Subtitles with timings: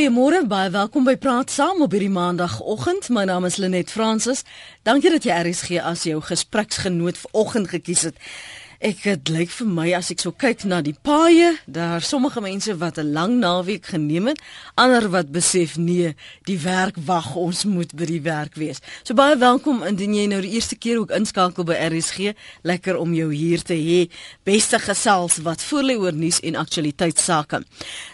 [0.00, 3.10] Goeiemôre, baie welkom by Praat Saam op hierdie maandagooggend.
[3.12, 4.46] My naam is Lenet Fransis.
[4.88, 8.16] Dankie dat jy RSG as jou gespreksgenoot vanoggend gekies het.
[8.80, 12.72] Ek dit lyk vir my as ek so kyk na die paaie, daar sommige mense
[12.80, 14.40] wat 'n lang naweek geneem het,
[14.74, 16.14] ander wat besef nee,
[16.46, 18.80] die werk wag, ons moet by die werk wees.
[19.04, 23.12] So baie welkom indien jy nou die eerste keer ook inskakel by RSG, lekker om
[23.12, 24.08] jou hier te hê.
[24.44, 27.62] Beste gesels wat voorlê oor nuus en aktualiteitsake.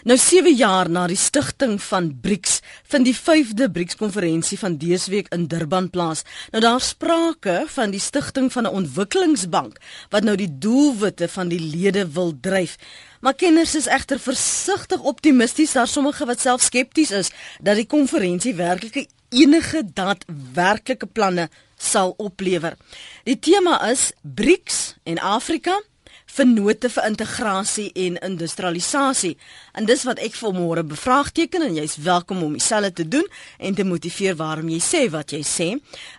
[0.03, 5.11] Nou 7 jaar na die stigting van BRICS, vind die 5de BRICS konferensie van dese
[5.11, 6.23] week in Durban plaas.
[6.51, 9.79] Nou daar sprake van die stigting van 'n ontwikkelingsbank
[10.09, 12.75] wat nou die doelwitte van die lede wil dryf.
[13.21, 18.55] Maar kenners is egter versigtig optimisties, daar sommige wat self skepties is dat die konferensie
[18.55, 22.77] werklik enige daadwerklike planne sal oplewer.
[23.23, 25.81] Die tema is BRICS en Afrika
[26.37, 29.35] vennote vir integrasie en industrialisasie.
[29.77, 33.25] En dis wat ek vanmôre bevraagteken en jy's welkom om dieselfde te doen
[33.57, 35.69] en te motiveer waarom jy sê wat jy sê.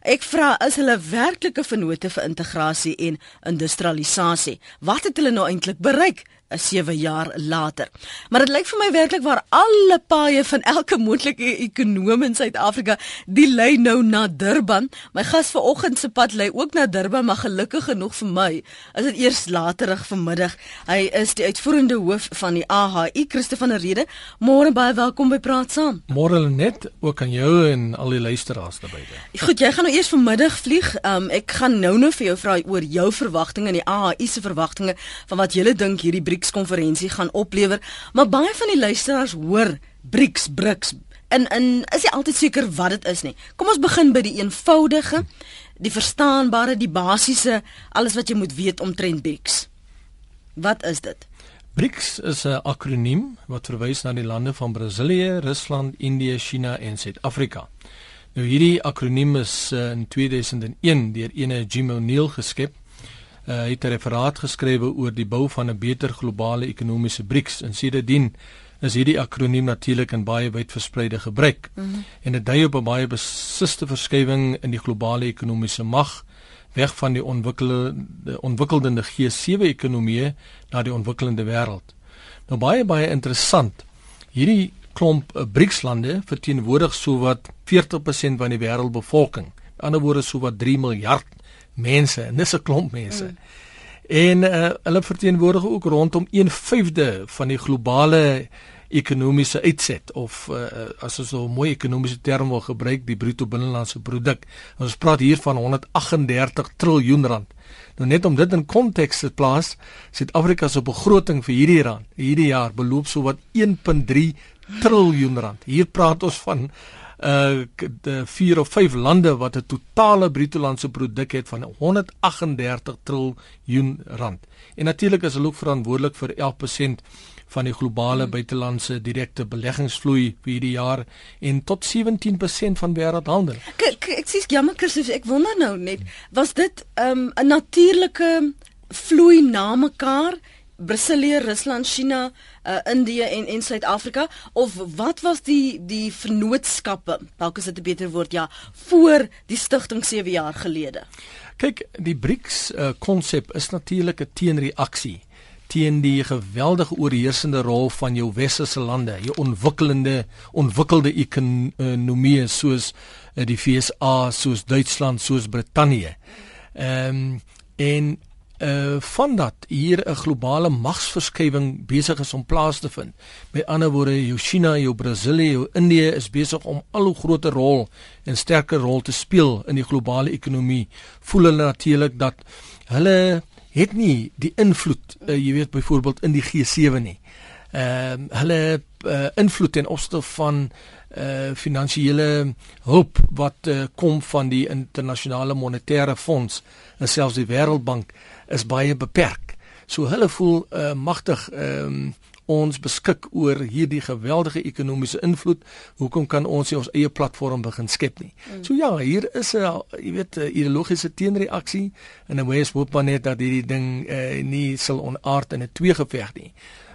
[0.02, 4.58] Ek vra is hulle werklike vennote vir integrasie en industrialisasie?
[4.80, 6.25] Wat het hulle nou eintlik bereik?
[6.48, 7.88] 'n 7 jaar later.
[8.28, 12.98] Maar dit lyk vir my werklik waar alle paaie van elke moontlike ekonom in Suid-Afrika,
[13.27, 14.88] die lei nou na Durban.
[15.12, 18.62] My gas vanoggend se pad lei ook na Durban, maar gelukkig genoeg vir my
[18.94, 20.56] is dit eers laterig vanmiddag.
[20.86, 24.06] Hy is die uitvoerende hoof van die AHI, Christo van der Rede.
[24.41, 26.02] Môre baie welkom by Praat Saam.
[26.06, 29.20] Môre net ook aan jou en al die luisteraars daar buite.
[29.44, 30.94] Goed, jy gaan nou eers vanmiddag vlieg.
[31.04, 34.41] Um, ek gaan nou nou vir jou vra oor jou verwagtinge en die AHI se
[34.41, 34.96] verwagtinge
[35.28, 37.81] van wat jy dink hierdie BRICS konferensie gaan oplewer,
[38.12, 40.94] maar baie van die luisteraars hoor BRICS BRICS
[41.28, 43.34] en en is jy altyd seker wat dit is nie.
[43.56, 45.25] Kom ons begin by die eenvoudige,
[45.78, 49.66] die verstaanbare, die basiese, alles wat jy moet weet omtrent BRICS.
[50.55, 51.27] Wat is dit?
[51.75, 56.97] BRICS is 'n akroniem wat verwys na die lande van Brasilië, Rusland, Indië, China en
[56.98, 57.69] Suid-Afrika.
[58.34, 62.75] Nou hierdie akroniem is uh, in 2001 deur ene Jim O'Neill geskep
[63.48, 67.75] uh, het 'n referaat geskrywe oor die bou van 'n beter globale ekonomiese BRICS en
[67.75, 68.34] sedertdien
[68.81, 71.70] is hierdie akroniem natuurlik in baie wyd verspreide gebruik.
[71.75, 72.04] Mm -hmm.
[72.22, 76.25] En dit dui op 'n baie besiste verskywing in die globale ekonomiese mag
[76.72, 77.94] weg van die ontwikkelde
[78.41, 80.34] ontwikkelende G7 ekonomieë
[80.70, 81.94] na die ontwikkelende wêreld.
[82.48, 83.84] Nou baie baie interessant.
[84.30, 89.47] Hierdie klomp uh, BRICS lande verteenwoordig sowat 40% van die wêreldbevolking.
[89.47, 91.26] Met ander woorde sowat 3 miljard
[91.78, 93.25] mense en dis 'n klomp mense.
[93.25, 93.37] Mm.
[94.09, 98.49] En uh, hulle verteenwoordig ook rondom 1/5de van die globale
[98.89, 103.47] ekonomiese uitset of uh, as ons so 'n mooi ekonomiese term wil gebruik, die bruto
[103.47, 104.47] binnelandse produk.
[104.78, 107.55] Ons praat hier van 138 triljoen rand.
[107.97, 109.77] Nou net om dit in konteks te plaas,
[110.10, 114.33] Suid-Afrika se begroting vir hierdie rand, hierdie jaar beloop so wat 1.3
[114.81, 115.62] triljoen rand.
[115.65, 116.71] Hier praat ons van
[117.18, 117.66] uh
[118.02, 124.00] de vier of vyf lande wat 'n totale bruto landse produk het van 138 triljoen
[124.04, 124.46] rand.
[124.76, 127.02] En natuurlik is hulle ook verantwoordelik vir 11%
[127.48, 128.30] van die globale hmm.
[128.30, 131.04] buitelandse direkte beleggingsvloei vir hierdie jaar
[131.40, 133.56] en tot 17% van wêreldhandel.
[133.88, 138.54] Ek ek sê jammer Christus, ek wonder nou net, was dit um 'n natuurlike
[138.88, 140.38] vloei na mekaar?
[140.78, 142.30] Brasilië, Rusland, China,
[142.68, 147.18] uh, Indië en en Suid-Afrika of wat was die die vennootskappe?
[147.36, 151.02] Dalk is dit 'n beter woord ja, voor die stigting 7 jaar gelede.
[151.56, 155.20] Kyk, die BRICS konsep uh, is natuurlik 'n teenreaksie
[155.68, 163.44] teen die geweldige oorheersende rol van jou westerse lande, jou ontwikkelende ontwikkelde ekonomieë soos uh,
[163.44, 166.16] die VSA, soos Duitsland, soos Brittanje.
[166.74, 167.40] Ehm um,
[167.78, 168.16] en
[168.58, 173.14] uh van dat hier 'n globale magsverskywing besig is om plaas te vind.
[173.50, 177.52] Met ander woorde, jou China, jou Brasilië, jou Indië is besig om al hoe groter
[177.52, 177.88] rol
[178.24, 180.88] en sterker rol te speel in die globale ekonomie.
[181.20, 182.34] Voel hulle natuurlik dat
[182.84, 187.20] hulle het nie die invloed, uh, jy weet byvoorbeeld in die G7 nie.
[187.70, 190.70] Ehm uh, hulle uh, invloed ten opsigte van
[191.16, 192.54] uh finansiële
[192.84, 196.62] hulp wat uh, kom van die internasionale monetêre fonds
[196.98, 198.12] en selfs die wêreldbank
[198.48, 199.56] is baie beperk.
[199.86, 202.15] So hulle voel uh, magtig um,
[202.48, 205.65] ons beskik oor hierdie geweldige ekonomiese invloed.
[206.00, 208.33] Hoekom kan ons nie ons eie platform begin skep nie?
[208.33, 208.62] Mm.
[208.65, 211.92] So ja, hier is 'n jy weet 'n ideologiese teenreaksie
[212.28, 215.71] en 'n wys hoop maar net dat hierdie ding uh, nie sal onaard in 'n
[215.72, 216.53] twee geveg nie,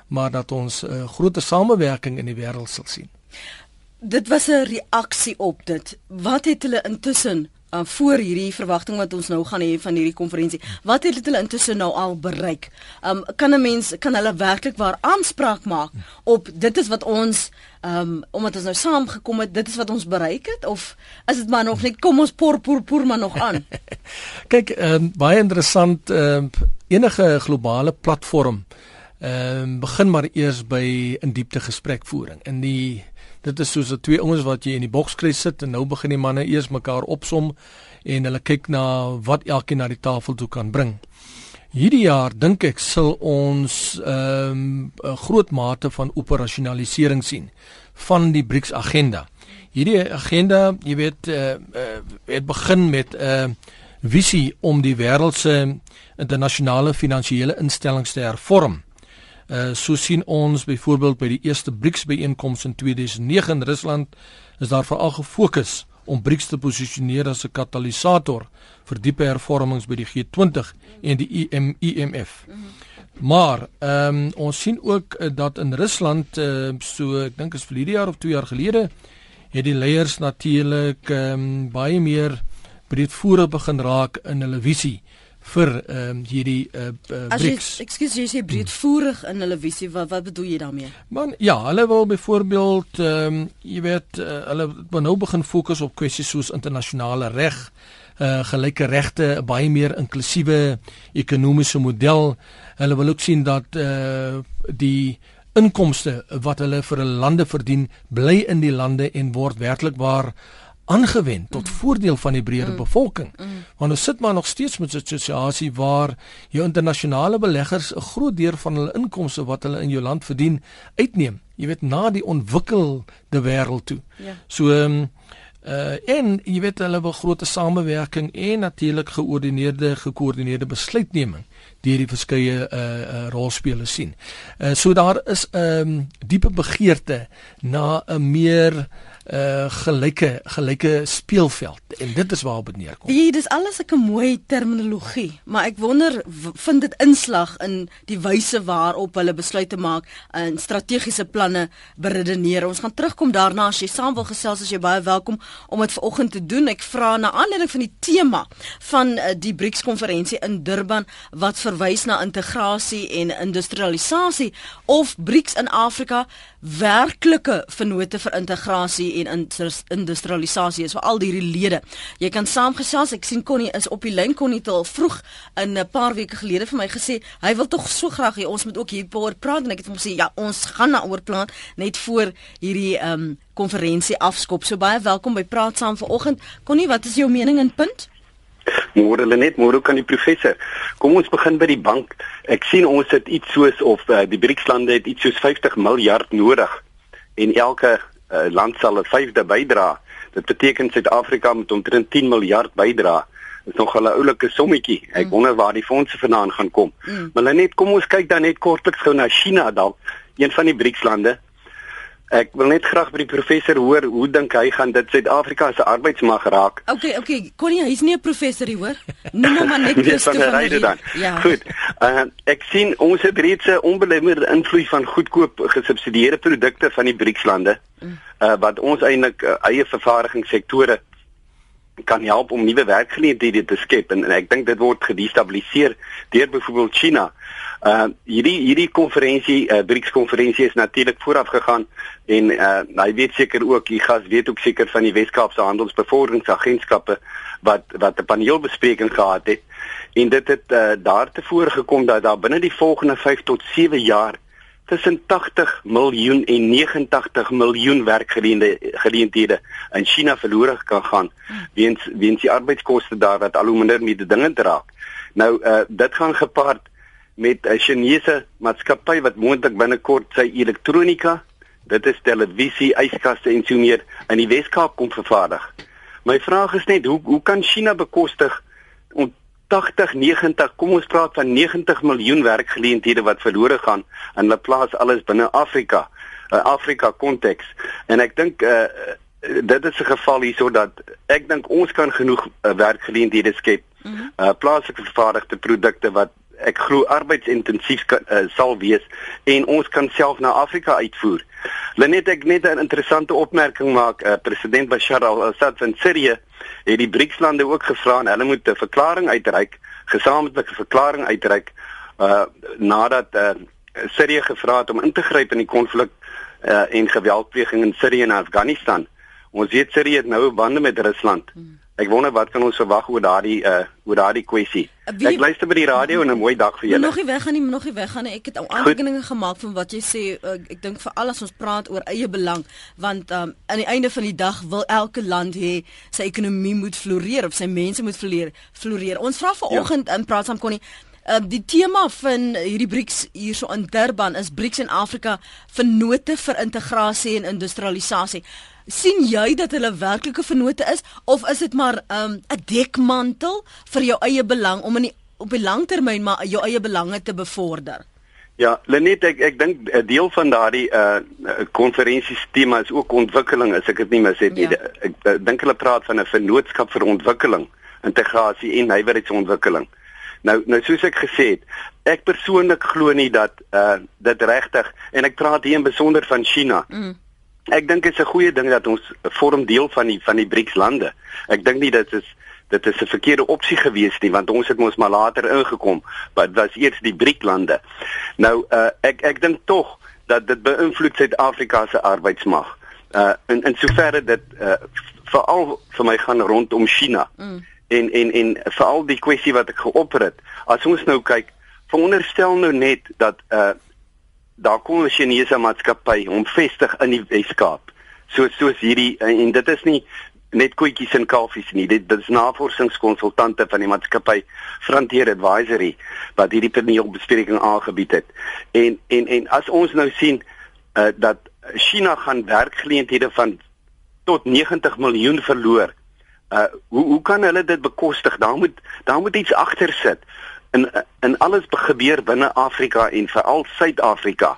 [0.07, 3.09] maar dat ons 'n uh, groter samewerking in die wêreld sal sien.
[3.99, 5.97] Dit was 'n reaksie op dit.
[6.07, 10.13] Wat het hulle intussen uh, voor hierdie verwagting wat ons nou gaan hê van hierdie
[10.13, 10.61] konferensie.
[10.83, 12.69] Wat het hulle intussen nou al bereik?
[13.01, 15.91] Um kan 'n mens kan hulle werklik waar aanspraak maak
[16.23, 17.49] op dit is wat ons
[17.81, 21.49] um omdat ons nou saamgekom het, dit is wat ons bereik het of is dit
[21.49, 23.65] maar nog net kom ons por por por maar nog aan?
[24.53, 26.49] Kyk, um baie interessant um
[26.87, 28.65] enige globale platform
[29.23, 32.41] ehm um, begin maar eers by in diepte gesprekvoering.
[32.43, 33.05] In die
[33.43, 36.21] dit is soos twee ouens wat jy in die bokskry sit en nou begin die
[36.21, 37.51] manne eers mekaar opsom
[38.03, 38.83] en hulle kyk na
[39.27, 40.97] wat elkeen na die tafel toe kan bring.
[41.73, 47.49] Hierdie jaar dink ek sal ons ehm um, 'n groot mate van operasionalisering sien
[47.93, 49.27] van die BRICS agenda.
[49.73, 53.49] Hierdie agenda, jy weet, uh, uh, het begin met 'n uh,
[54.03, 55.79] visie om die wêreld se
[56.17, 58.83] internasionale finansiële instellings te hervorm.
[59.53, 64.15] Uh so sien ons byvoorbeeld by die eerste BRICS byeenkoms in 2009 in Rusland
[64.59, 68.47] is daar veral gefokus om BRICS te posisioneer as 'n katalisator
[68.85, 72.45] vir diepe hervormings by die G20 en die IM, IMF.
[73.19, 77.63] Maar ehm um, ons sien ook uh, dat in Rusland uh, so ek dink is
[77.63, 78.89] vir hierdie jaar of 2 jaar gelede
[79.53, 82.41] het die leiers natuurlik ehm um, baie meer
[82.87, 85.01] breedvoerig begin raak in hulle visie
[85.43, 87.69] vir ehm um, hierdie uh, uh, BRICS.
[87.83, 89.89] Ekskuus, jy sê breedvoerig in hulle visie.
[89.91, 90.91] Wat wat bedoel jy daarmee?
[91.13, 95.83] Man, ja, hulle wil byvoorbeeld ehm um, jy weet uh, hulle wil nou begin fokus
[95.83, 97.59] op kwessies soos internasionale reg,
[98.19, 100.79] uh, gelyke regte, baie meer inklusiewe
[101.13, 102.35] ekonomiese model.
[102.79, 105.19] Hulle wil ook sien dat uh, die
[105.59, 110.31] inkomste wat hulle vir hulle lande verdien, bly in die lande en word werklik waar
[110.85, 111.73] aangewend tot mm.
[111.73, 112.75] voordeel van die breër mm.
[112.75, 113.31] bevolking.
[113.37, 113.63] Mm.
[113.77, 116.17] Want ons sit maar nog steeds met 'n situasie waar
[116.49, 120.63] jou internasionale beleggers 'n groot deel van hulle inkomste wat hulle in jou land verdien
[120.95, 121.41] uitneem.
[121.55, 124.01] Jy weet na die ontwikkelde wêreld toe.
[124.17, 124.35] Ja.
[124.47, 125.09] So um,
[125.67, 131.45] uh en jy weet hulle wil groot samewerking en natuurlik geordineerde gekoördineerde besluitneming
[131.81, 134.15] deur die verskeie uh, uh rolspelers sien.
[134.59, 137.27] Uh so daar is 'n um, diepe begeerte
[137.61, 138.85] na 'n meer uh
[139.23, 143.07] gelyke gelyke speelveld en dit is waarop dit neerkom.
[143.07, 146.23] Wie dis alles 'n mooi terminologie, maar ek wonder
[146.53, 152.67] vind dit inslag in die wyse waarop hulle besluite maak en strategiese planne beredeneer.
[152.67, 155.91] Ons gaan terugkom daarna as jy saam wil gesels as jy baie welkom om dit
[155.91, 156.67] vanoggend te doen.
[156.67, 158.45] Ek vra na aanleiding van die tema
[158.79, 164.53] van uh, die BRICS konferensie in Durban wat verwys na integrasie en industrialisasie
[164.85, 166.25] of BRICS in Afrika
[166.59, 169.47] werklike vennote vir integrasie en
[169.93, 171.81] industrialisasie is vir al hierdie lede.
[172.19, 173.13] Jy kan saamgesels.
[173.13, 174.33] Ek sien Connie is op die lyn.
[174.33, 175.21] Connie het al vroeg
[175.61, 178.65] in 'n paar weke gelede vir my gesê hy wil tog so graag hê ons
[178.65, 181.97] moet ook hieroor praat en ek het hom gesê ja, ons gaan daaroor praat net
[181.97, 184.63] voor hierdie ehm um, konferensie afskop.
[184.63, 186.41] So baie welkom by Praat saam vanoggend.
[186.63, 188.09] Connie, wat is jou mening en punt?
[188.93, 190.55] Môre lê net môre kan die professor.
[190.97, 192.15] Kom ons begin by die bank.
[192.51, 195.75] Ek sien ons het iets soos of uh, die BRICS lande het iets soos 50
[195.75, 196.71] miljard nodig
[197.35, 197.97] en elke
[198.31, 199.99] uh, land sal 'n vyfde bydra.
[200.33, 203.27] Dit beteken Suid-Afrika moet omtrent 10 miljard bydra.
[203.65, 205.07] Dit is nog 'n oulike sommetjie.
[205.11, 205.29] Ek mm.
[205.29, 206.93] wonder waar die fondse vandaan gaan kom.
[207.05, 207.29] Mm.
[207.33, 209.97] Maar net kom ons kyk dan net kortliks gou na China dalk,
[210.37, 211.39] een van die BRICS lande.
[212.33, 215.85] Ek wil net graag by die professor hoor hoe dink hy gaan dit Suid-Afrika se
[215.85, 216.81] arbeidsmag raak?
[216.89, 217.51] Okay, okay.
[217.61, 218.97] Connie, hy's nie 'n professor hier hoor.
[219.31, 220.97] Noem hom maar net Christoffel van die dan.
[221.13, 221.35] Ja.
[221.45, 221.61] Goed.
[222.01, 227.15] Uh, ek sien ons het reeds 'n onbelemmerde invloed van goedkoop gesubsidieerde produkte van die
[227.15, 227.77] BRICS lande.
[228.01, 230.99] Uh, wat ons eintlik uh, eie vervaardigingssektore
[232.03, 235.95] kan help om nuwe werkgeleenthede te skep en, en ek dink dit word gedestabiliseer
[236.33, 237.29] deur byvoorbeeld China.
[237.83, 241.85] Uh hierdie hierdie konferensie, uh BRICS konferensie is natuurlik vooraf gegaan
[242.25, 247.19] en uh hy weet seker ook, die gas weet ook seker van die Wes-Kaapse Handelsbevorderingsagentskappe
[247.61, 249.61] wat wat 'n paneelbespreking gehad het
[250.13, 254.39] en dit het uh daartevore gekom dat daar binne die volgende 5 tot 7 jaar
[254.93, 259.59] tussen 80 miljoen en 89 miljoen werkgeleenthede
[259.91, 261.29] in China verlore kan gaan
[261.73, 264.91] weens weens die arbeidskoste daar wat al hoe minder met die dinge raak.
[265.33, 266.89] Nou uh dit gaan gepaard
[267.33, 271.43] met 'n Chinese maatskappy wat moontlik binnekort sy elektronika,
[271.83, 275.73] dit is televisie, yskaste en so meer in die Wes-Kaap kom vervaardig.
[276.23, 278.61] My vraag is net hoe hoe kan China bekostig
[279.73, 284.03] 80 90 kom ons praat van 90 miljoen werkgeleenthede wat verlore gaan
[284.35, 286.09] in 'n plaas alles binne Afrika
[286.51, 287.65] 'n Afrika konteks
[288.05, 288.85] en ek dink uh,
[289.41, 290.91] dit is 'n geval hierso dat
[291.25, 297.05] ek dink ons kan genoeg uh, werkgeleenthede skep uh, plaaslike vervaardigde produkte wat ek glo
[297.05, 299.01] arbeidsintensief uh, sal wees
[299.43, 301.43] en ons kan self na Afrika uitvoer.
[301.95, 306.37] Lenet ek net 'n interessante opmerking maak, uh, president Bashar al-Assad van Sirië
[306.83, 311.71] het die BRICS-lande ook gevra en hulle moet 'n verklaring uitreik, gesamentlike verklaring uitreik
[312.19, 312.45] uh
[312.77, 313.53] nadat uh
[313.93, 316.09] Sirië gevra het om in te gryp in die konflik
[316.65, 319.07] uh en geweldpleging in Sirië en Afghanistan.
[319.51, 321.51] Ons weet Sirië het nou bande met Rusland.
[321.53, 321.79] Hmm.
[321.95, 324.87] Ek wonder wat kan ons verwag oor daardie uh oor daardie kwessie.
[325.05, 327.05] Uh, ek luister by die radio en 'n mooi dag vir julle.
[327.05, 328.33] Nog nie weg gaan nie, nog nie weg gaan nie.
[328.33, 330.23] Ek het al aantekeninge gemaak van wat jy sê.
[330.41, 332.65] Uh, ek dink vir al as ons praat oor eie belang,
[332.97, 336.95] want um aan die einde van die dag wil elke land hê sy ekonomie moet
[336.95, 338.51] floreer of sy mense moet floreer.
[338.73, 339.19] floreer.
[339.19, 340.15] Ons vra vanoggend ja.
[340.15, 340.81] in praat saam konnie
[341.23, 345.39] Uh, die tema van hierdie BRICS hierso in Durban is BRICS en Afrika
[345.71, 348.43] vennote vir integrasie en industrialisasie
[348.91, 353.63] sien jy dat hulle werklike vennote is of is dit maar 'n um, dekmantel
[353.93, 357.33] vir jou eie belang om in die, op die langtermyn maar jou eie belange te
[357.33, 358.05] bevorder?
[358.55, 361.19] Ja, Lenet ek ek dink 'n deel van daardie uh
[361.71, 364.69] konferensie tema is ook ontwikkeling as ek dit nie mis het nie.
[364.69, 364.77] Ja.
[365.01, 367.67] Ek, ek dink hulle praat van 'n vennootskap vir ontwikkeling,
[368.03, 369.87] integrasie en nywerheidsontwikkeling.
[370.43, 371.67] Nou nou soos ek gesê het,
[372.03, 376.43] ek persoonlik glo nie dat uh dit regtig en ek praat hier in besonder van
[376.43, 376.85] China.
[376.89, 377.15] Mm
[377.71, 380.47] Ek dink dit is 'n goeie ding dat ons vorm deel van die van die
[380.47, 381.13] BRICS lande.
[381.47, 382.35] Ek dink nie dit is
[382.67, 386.03] dit is 'n verkeerde opsie gewees nie want ons het mos maar later ingekom,
[386.35, 387.79] maar dit was eers die BRICS lande.
[388.35, 392.77] Nou uh, ek ek dink tog dat dit beïnvloed Suid-Afrika se arbeidsmag.
[393.15, 394.75] Uh in in soverre dit uh
[395.23, 397.29] veral vir my gaan rondom China.
[397.37, 397.63] Mm.
[397.93, 400.43] En en en veral die kwessie wat ek geopper het.
[400.65, 401.51] As ons nou kyk,
[401.93, 403.73] veronderstel nou net dat uh
[404.55, 407.91] daar kom 'n Chinese maatskappy om vestig in die Weskaap.
[408.27, 410.05] So soos hierdie en dit is nie
[410.53, 411.87] net koetjies en kalfies nie.
[411.87, 414.43] Dit, dit is navorsingskonsultante van die maatskappy
[414.85, 415.95] Frontier Advisory
[416.35, 418.25] wat hierdie paneelbespreking aangebied het.
[418.71, 420.41] En en en as ons nou sien
[420.93, 421.37] uh, dat
[421.73, 423.59] China gaan werkgeleenthede van
[424.23, 425.93] tot 90 miljoen verloor.
[426.53, 428.37] Uh hoe hoe kan hulle dit bekostig?
[428.37, 430.19] Daar moet daar moet iets agter sit
[430.73, 434.57] in in alles gebeur binne Afrika en veral Suid-Afrika.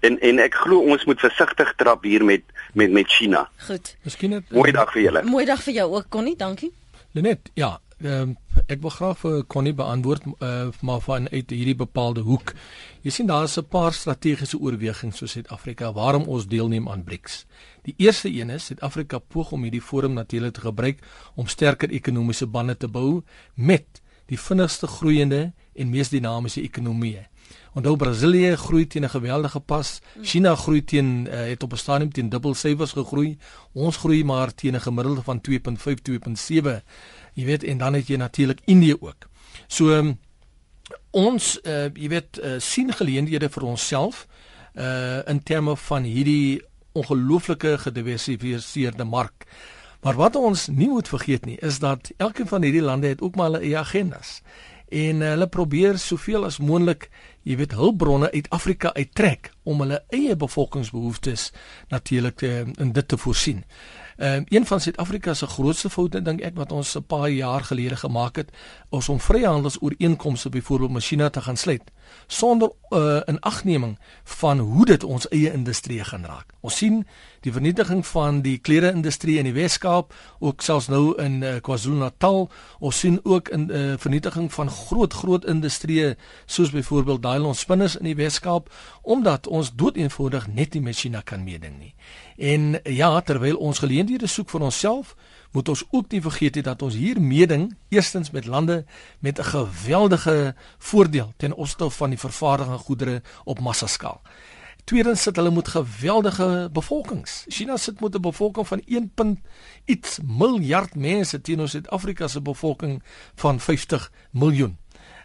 [0.00, 2.42] En en ek glo ons moet versigtig trap hier met
[2.74, 3.48] met met China.
[3.66, 3.96] Goed.
[4.02, 5.22] Miskien net mooi dag vir julle.
[5.22, 6.72] Mooi dag vir jou ook Connie, dankie.
[7.12, 12.24] Lenet, ja, um, ek wil graag vir Connie beantwoord uh, maar van uit hierdie bepaalde
[12.26, 12.54] hoek.
[13.02, 17.46] Jy sien daar's 'n paar strategiese oorwegings vir Suid-Afrika waarom ons deelneem aan BRICS.
[17.82, 20.98] Die eerste een is Suid-Afrika poog om hierdie forum natuurlik te gebruik
[21.34, 23.22] om sterker ekonomiese bande te bou
[23.54, 27.28] met die vinnigste groeiende en mees dinamiese ekonomieë.
[27.72, 30.00] Onthou Brasilië groei teen 'n geweldige pas.
[30.22, 33.38] China groei teen uh, het op 'n stadium teen dubbel syfers gegroei.
[33.72, 36.82] Ons groei maar teen 'n gemiddelde van 2.5 2.7.
[37.34, 39.28] Jy weet en dan het jy natuurlik Indië ook.
[39.66, 40.16] So um,
[41.10, 44.26] ons uh, jy weet uh, sien geleenthede vir onsself
[44.72, 46.62] uh in terme van hierdie
[46.96, 49.44] ongelooflike gediversifiseerde mark.
[50.02, 53.36] Maar wat ons nie moet vergeet nie, is dat elkeen van hierdie lande het ook
[53.36, 54.40] maar hulle eie agendas.
[54.88, 57.06] En hulle probeer soveel as moontlik,
[57.48, 61.52] jy weet, hulpbronne uit Afrika uittrek om hulle eie bevolkingsbehoeftes
[61.88, 63.62] natuurlik uh, in dit te voorsien.
[64.16, 67.64] Ehm uh, een van Suid-Afrika se grootste foute dink ek wat ons 'n paar jaar
[67.64, 68.50] gelede gemaak het,
[68.90, 71.92] is om vryhandelsooreenkomste byvoorbeeld met China te gaan sluit
[72.26, 76.52] sonder uh, inagneming van hoe dit ons eie industrie gaan raak.
[76.60, 77.06] Ons sien
[77.40, 82.48] die vernietiging van die klere-industrie in die Wes-Kaap, ook selfs nou in uh, KwaZulu-Natal.
[82.78, 86.14] Ons sien ook 'n uh, vernietiging van groot groot industrieë
[86.46, 88.70] soos byvoorbeeld Dylon Spinners in die Wes-Kaap
[89.02, 91.94] omdat ons doeteenvoudig net nie met China kan meeding nie.
[92.36, 95.16] En ja, terwyl ons geleenthede soek vir onsself,
[95.52, 98.84] moet ons ook nie vergeet nie dat ons hier meeding eerstens met lande
[99.18, 104.20] met 'n geweldige voordeel ten opsigte van die vervaardiging goedere op massaskaal.
[104.84, 107.44] Tweedens sit hulle met geweldige bevolkings.
[107.48, 109.42] China sit met 'n bevolking van 1.
[109.84, 113.02] iets miljard mense teenoor Suid-Afrika se bevolking
[113.34, 114.78] van 50 miljoen.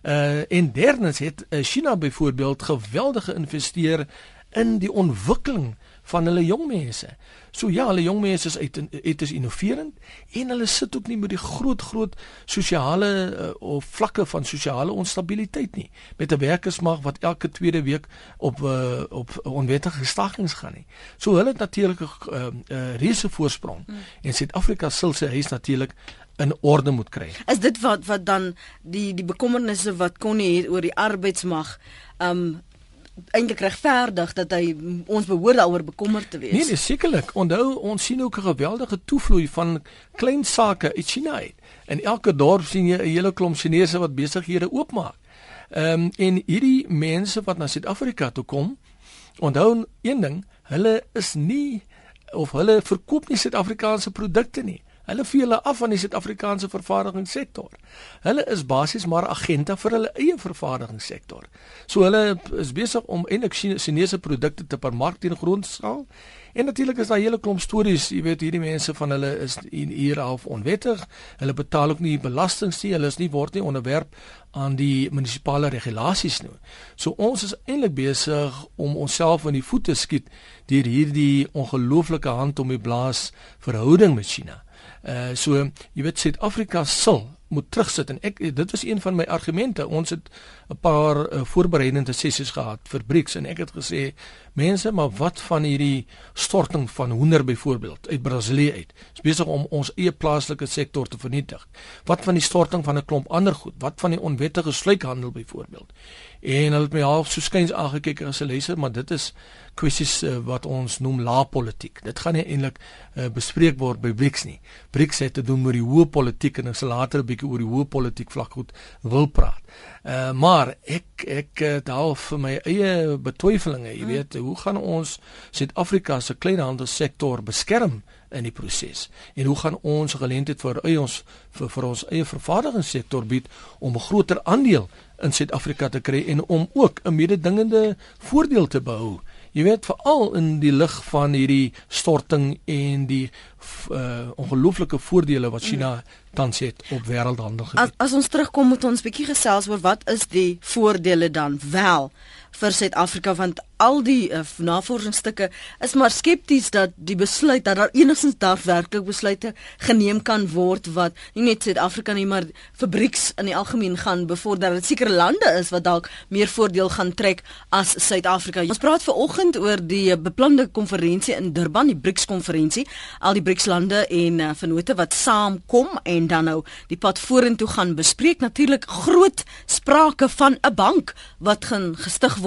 [0.03, 4.07] Uh en derdens het uh, China byvoorbeeld geweldige investeer
[4.51, 5.75] in die ontwikkeling
[6.07, 7.09] van hulle jong mense.
[7.51, 9.97] So ja, hulle jong mense is uit dit is innoverend
[10.39, 14.91] en hulle sit ook nie met die groot groot sosiale uh, of vlakke van sosiale
[14.91, 20.73] onstabiliteit nie met 'n werkersmag wat elke tweede week op uh, op onwettige stakings gaan
[20.73, 20.85] nie.
[21.17, 23.97] So hulle het natuurlik 'n uh, uh, reuse voorsprong hmm.
[24.21, 25.93] en Suid-Afrika sal sy huis natuurlik
[26.37, 27.31] in orde moet kry.
[27.45, 31.77] Is dit wat wat dan die die bekommernisse wat kon hier oor die arbeidsmag
[32.17, 32.61] um
[33.31, 36.51] eintlik regverdig dat hy ons behoort daaroor bekommerd te wees.
[36.51, 37.31] Nee, nee sekerlik.
[37.33, 39.83] Onthou ons sien ook 'n geweldige toevloei van
[40.15, 41.55] klein sake uit China uit.
[41.85, 45.15] In elke dorp sien jy 'n hele klomp Chinese wat besighede oopmaak.
[45.69, 48.77] Ehm um, en hierdie mense wat na Suid-Afrika toe kom,
[49.39, 51.83] onthou een ding, hulle is nie
[52.33, 54.81] of hulle verkoop nie Suid-Afrikaanse produkte nie.
[55.07, 57.69] Hulle vee hulle af van die Suid-Afrikaanse vervaardigingssektor.
[58.25, 61.45] Hulle is basies maar agente vir hulle eie vervaardigingssektor.
[61.87, 66.03] So hulle is besig om eintlik Chinese produkte te vermark teen grondskaal.
[66.57, 70.19] En natuurlik is daar hele klomp stories, jy weet hierdie mense van hulle is hier
[70.19, 71.03] half onwettig.
[71.37, 72.91] Hulle betaal ook nie belasting nie.
[72.97, 74.15] Hulle is nie word nie onderwerp
[74.51, 76.51] aan die munisipale regulasies nie.
[76.95, 80.27] So ons is eintlik besig om onsself in die voete skiet
[80.67, 83.29] deur hierdie ongelooflike hand om die blaas
[83.63, 84.63] verhouding met China.
[85.07, 85.55] Uh so
[85.93, 89.87] jy weet Suid-Afrika sal moet terugsit en ek dit was een van my argumente.
[89.87, 90.29] Ons het
[90.69, 94.13] 'n paar uh, voorbereidende sessies gehad vir BRICS en ek het gesê
[94.53, 98.93] mense, maar wat van hierdie storting van hoender byvoorbeeld uit Brasilië uit?
[99.13, 101.67] Is besig om ons eie plaaslike sektor te vernietig.
[102.05, 103.73] Wat van die storting van 'n klomp ander goed?
[103.77, 105.93] Wat van die onwettige sluikhandel byvoorbeeld?
[106.41, 109.33] En hulle het my half so skuins aangekyk as 'n leser, maar dit is
[109.73, 111.99] kwessies uh, wat ons noem la politiek.
[112.03, 114.59] Dit gaan nie eintlik uh, bespreek word by BRICS nie.
[114.91, 117.57] BRICS het te doen met die hoë politiek en ek sal later 'n bietjie oor
[117.57, 119.61] die hoë politiek vlak goed wil praat.
[120.03, 124.07] Uh, maar ek ek daar vir my eie betwyfelinge, jy hmm.
[124.07, 125.19] weet, hoe gaan ons
[125.51, 128.03] Suid-Afrika se kleinhandelsektor beskerm?
[128.29, 129.09] in die proses.
[129.35, 131.23] En hoe gaan ons geleentheid vir ons
[131.57, 133.47] vir, vir ons eie vervaardigingssektor bied
[133.79, 134.89] om 'n groter aandeel
[135.21, 139.19] in Suid-Afrika te kry en om ook 'n mededingende voordeel te behou.
[139.51, 143.31] Jy weet veral in die lig van hierdie storting en die
[143.91, 147.65] uh, ongelooflike voordele wat China tans het op wêreldhandel.
[147.73, 152.11] As, as ons terugkom moet ons bietjie gesels oor wat is die voordele dan wel
[152.57, 155.49] vir Suid-Afrika want al die uh, navorsingsstukke
[155.85, 159.53] is maar skepties dat die besluit dat daar enigstens daadwerklik besluite
[159.85, 162.47] geneem kan word wat nie net Suid-Afrika nie maar
[162.77, 167.13] fabrieks in die algemeen gaan bevorder dat sekere lande is wat dalk meer voordeel gaan
[167.13, 168.65] trek as Suid-Afrika.
[168.65, 172.87] Ons praat ver oggend oor die beplande konferensie in Durban, die BRICS konferensie,
[173.19, 176.57] al die BRICS lande en uh, vennote wat saamkom en dan nou
[176.89, 178.41] die pad vorentoe gaan bespreek.
[178.41, 182.46] Natuurlik groot sprake van 'n bank wat gaan gestig word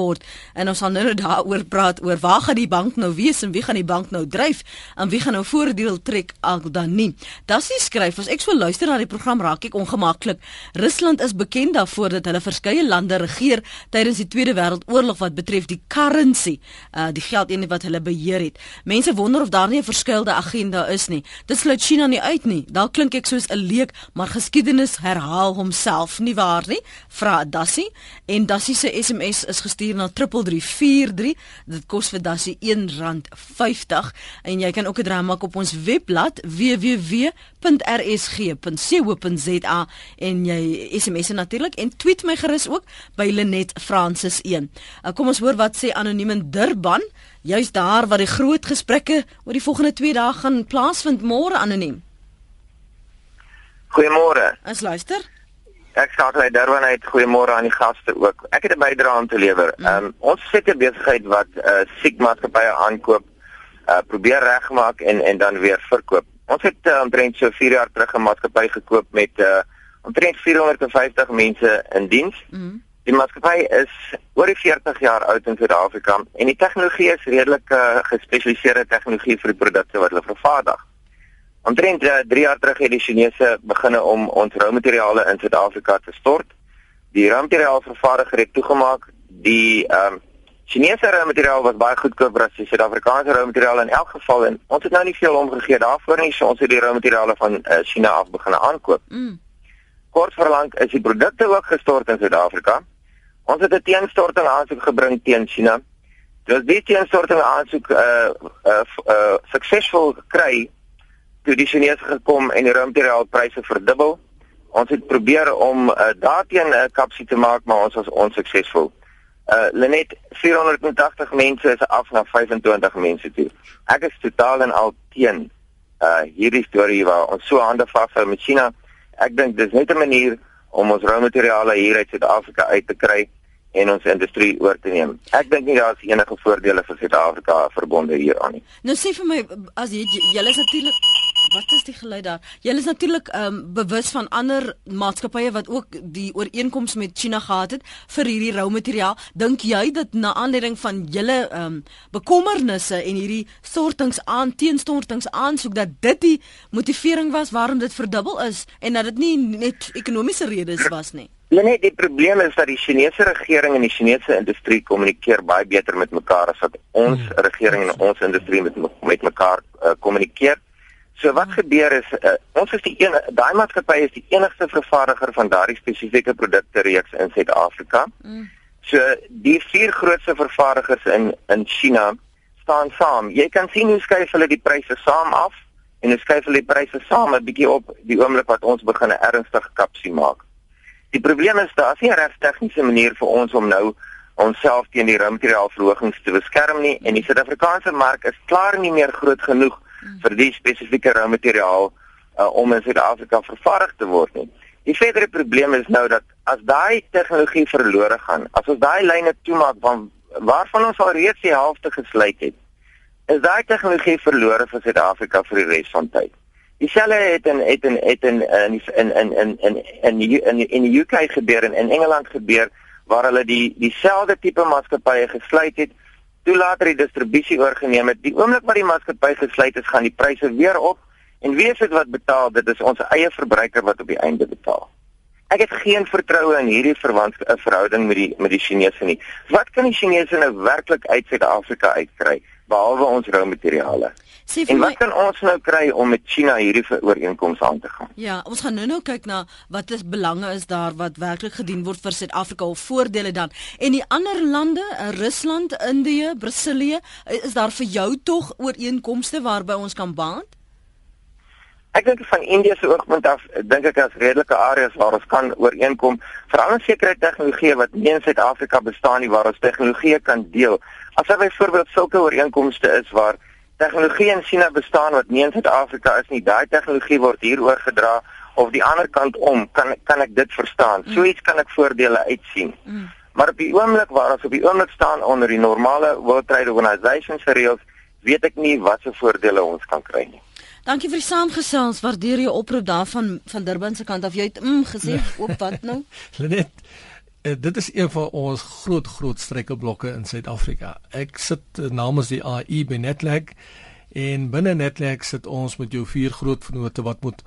[0.55, 3.63] en ons gaan nou daaroor praat oor waar gaan die bank nou wees en wie
[3.63, 4.63] gaan die bank nou dryf
[4.97, 7.15] en wie gaan nou voordeel trek al dan nie.
[7.47, 10.41] Das is skryf as ek so luister na die program raak ek ongemaklik.
[10.79, 15.69] Rusland is bekend daarvoor dat hulle verskeie lande regeer tydens die Tweede Wêreldoorlog wat betref
[15.71, 16.59] die currency,
[16.97, 18.59] uh die geldeenheid wat hulle beheer het.
[18.85, 21.25] Mense wonder of daar nie 'n verskeilde agenda is nie.
[21.47, 22.65] Dit sluit China nie uit nie.
[22.69, 26.81] Daar klink ek soos 'n leek, maar geskiedenis herhaal homself nie waar nie?
[27.09, 27.91] Vra Dassie
[28.27, 31.35] en Dassie se SMS is na 3344 43.
[31.71, 34.11] Dit kos vir Dassie R1.50
[34.51, 37.29] en jy kan ook 'n draai maak op ons webblad www.rsg.co.za
[40.19, 42.85] en jy SMS natuurlik en tweet my gerus ook
[43.17, 44.71] by Lenet Francis 1.
[45.05, 47.03] Uh, kom ons hoor wat sê anoniem in Durban,
[47.43, 52.03] juist daar waar die groot gesprekke oor die volgende 2 dae gaan plaasvind môre anoniem.
[53.91, 54.57] Goeiemôre.
[54.65, 55.40] Ons luister.
[55.99, 57.05] Ek skakel uit Durban uit.
[57.05, 58.47] Goeiemôre aan die gaste ook.
[58.51, 59.73] Ek het 'n bydrae om te lewer.
[59.77, 59.87] Mm.
[59.87, 63.25] Ehm um, ons sekere besigheid wat uh eh, siekmaatskappye aankoop,
[63.89, 66.25] uh probeer regmaak en en dan weer verkoop.
[66.47, 69.63] Ons het uh, omtrent so 4 jaar terug 'n maatskappy gekoop met uh
[70.03, 72.45] omtrent 450 mense in diens.
[72.51, 72.83] Mm.
[73.03, 77.71] Die maatskappy is oor die 40 jaar oud in Suid-Afrika en die tegnologie is redelik
[77.73, 80.87] uh, gespesialiseerde tegnologie vir die produkte wat hulle vervaardig.
[81.63, 86.13] Omtrent 3 uh, jaar terug het die Chinese beginne om ons roumateriale in Suid-Afrika te
[86.13, 86.47] stort.
[87.13, 89.09] Die roumateriaalvervaardiger het toegemaak.
[89.29, 90.21] Die ehm um,
[90.71, 94.93] Chinese roumateriaal was baie goedkoper as die Suid-Afrikaanse roumateriaal in elk geval en ons het
[94.93, 96.33] nou nie veel omgegee daarvoor nie.
[96.33, 99.03] So ons het die roumateriale van uh, China af begin aankoop.
[99.09, 99.41] Mm.
[100.11, 102.81] Kort verlang is die produkte ook gestort in Suid-Afrika.
[103.45, 105.81] Ons het 'n teenstorting aansoek gebring teen China.
[106.45, 108.31] Dis die teenstorting aansoek uh
[108.65, 110.71] uh, uh suksesvol gekry
[111.43, 114.19] toe die Chinese gekom en die roumateriaalpryse verdubbel.
[114.71, 118.93] Ons het probeer om uh, daarteen 'n uh, kapsie te maak, maar ons was onsuksesvol.
[119.51, 123.51] Uh Lenet 480 mense is af na 25 mense toe.
[123.85, 125.51] Ek is totaal en al teen
[126.01, 128.71] uh hierdie storie waar ons so hande vashou met China.
[129.19, 130.39] Ek dink dis net 'n manier
[130.71, 133.29] om ons roumateriale hier uit Suid-Afrika uit te kry
[133.73, 135.19] en ons industrie oor te neem.
[135.31, 138.63] Ek dink nie daar is enige voordele vir Suid-Afrika verbonde hieraan nie.
[138.83, 139.43] Nou sê vir my
[139.75, 140.95] as jy julle is natuurlik
[141.49, 142.41] wat is die geluid daar?
[142.61, 147.41] Julle is natuurlik ehm um, bewus van ander maatskappye wat ook die ooreenkoms met China
[147.41, 147.83] gehad het
[148.17, 149.17] vir hierdie rou materiaal.
[149.35, 155.31] Dink jy dat na aanleiding van julle ehm um, bekommernisse en hierdie stortings aan teenstortings
[155.31, 159.91] aansoek dat dit die motivering was waarom dit verdubbel is en dat dit nie net
[159.93, 161.31] ekonomiese redes was nie?
[161.51, 165.67] Ja nee, die probleem is dat die Chinese regering en die Chinese industrie kommunikeer baie
[165.67, 167.47] beter met mekaar as wat ons hmm.
[167.47, 170.61] regering en ons industrie met met mekaar uh, kommunikeer.
[171.21, 175.33] So wat gebeur is uh, ons is die een daai maatskappy is die enigste vervaardiger
[175.37, 178.07] van daardie spesifieke produkte reeks in Suid-Afrika.
[178.25, 178.47] Mm.
[178.89, 182.15] So die vier grootste vervaardigers in in China
[182.63, 183.29] staan saam.
[183.37, 185.53] Jy kan sien hoe skuif hulle die pryse saam af
[186.01, 189.13] en hulle skuif hulle die pryse saam 'n bietjie op die oomblik wat ons begin
[189.13, 190.41] 'n ernstige kapsie maak.
[191.11, 193.95] Die probleem is daar's nie 'n reg tegniese manier vir ons om nou
[194.35, 199.13] onsself teen die roumateriaalverhogings te beskerm nie en die Suid-Afrikaanse mark is klaar nie meer
[199.13, 199.79] groot genoeg
[200.23, 204.49] vir die spesifieke roumateriaal uh, om in Suid-Afrika vervaardig te word nie.
[204.89, 209.35] Die verdere probleem is nou dat as daai tegnologie verlore gaan, as ons daai lyne
[209.43, 210.09] toemaak van
[210.47, 212.55] waarvan ons al reeds die helfte gesluit het,
[213.27, 216.33] is daai tegnologie verlore vir Suid-Afrika vir die res van tyd.
[216.81, 219.59] Dieselfde het in het in het in in in in in
[220.03, 222.71] in in in die UK gebeur en in Engeland gebeur
[223.05, 225.91] waar hulle die dieselfde tipe maatskappye gesluit het,
[226.45, 228.23] toe later die distribusie oorgeneem het.
[228.23, 230.99] Die oomblik wat die maatskappy gesluit is, gaan die pryse weer op
[231.41, 232.51] en wie is dit wat betaal?
[232.53, 234.89] Dit is ons eie verbruiker wat op die einde betaal.
[235.51, 239.19] Ek het geen vertroue in hierdie verwant 'n verhouding met die met die Chinese nie.
[239.49, 244.13] Wat kan die Chinese nou werklik uit Suid-Afrika uitkry behalwe ons rou materiale?
[244.55, 244.95] En wat my...
[244.99, 248.09] kan ons nou kry om met China hierdie ooreenkoms aan te gaan?
[248.19, 252.03] Ja, ons gaan nou-nou kyk na wat is belange is daar wat werklik gedien word
[252.03, 253.55] vir Suid-Afrika of voordele dan.
[253.79, 259.43] En die ander lande, eh, Rusland, Indië, Brasilië, eh, is daar vir jou tog ooreenkomste
[259.43, 260.59] waarby ons kan baat?
[261.99, 265.55] Ek dink van Indië se oogpunt af, dink ek as redelike areas waar ons kan
[265.57, 266.21] ooreenkom,
[266.53, 270.79] veral in sekere tegnologieë wat nie in Suid-Afrika bestaan nie waar ons tegnologieë kan deel.
[271.15, 273.37] As daar byvoorbeeld sulke ooreenkomste is waar
[273.77, 278.21] tegnologie in China bestaan wat nie in Suid-Afrika is nie, daai tegnologie word hier oorgedra
[278.55, 281.05] of die ander kant om, kan kan ek dit verstaan.
[281.07, 281.15] Mm.
[281.15, 282.75] So iets kan ek voordele uitsien.
[282.85, 283.09] Mm.
[283.39, 286.73] Maar op die oomblik waar ons op die oomblik staan onder die normale World Trade
[286.73, 287.83] Organization se reëls,
[288.27, 290.43] weet ek nie wat se voordele ons kan kry nie.
[290.85, 292.01] Dankie vir die saamgesels.
[292.05, 294.37] Waardeer jou oproep daarvan van Durban se kant af.
[294.37, 296.01] Jy het mm gesê op wat nou?
[296.41, 296.85] Lenet,
[297.43, 300.99] uh, dit is een van ons groot groot struikelblokke in Suid-Afrika.
[301.11, 303.55] Ek sit uh, namens die AI by Netlag
[304.17, 307.43] en binne Netlag sit ons met jou vier groot vennote wat moet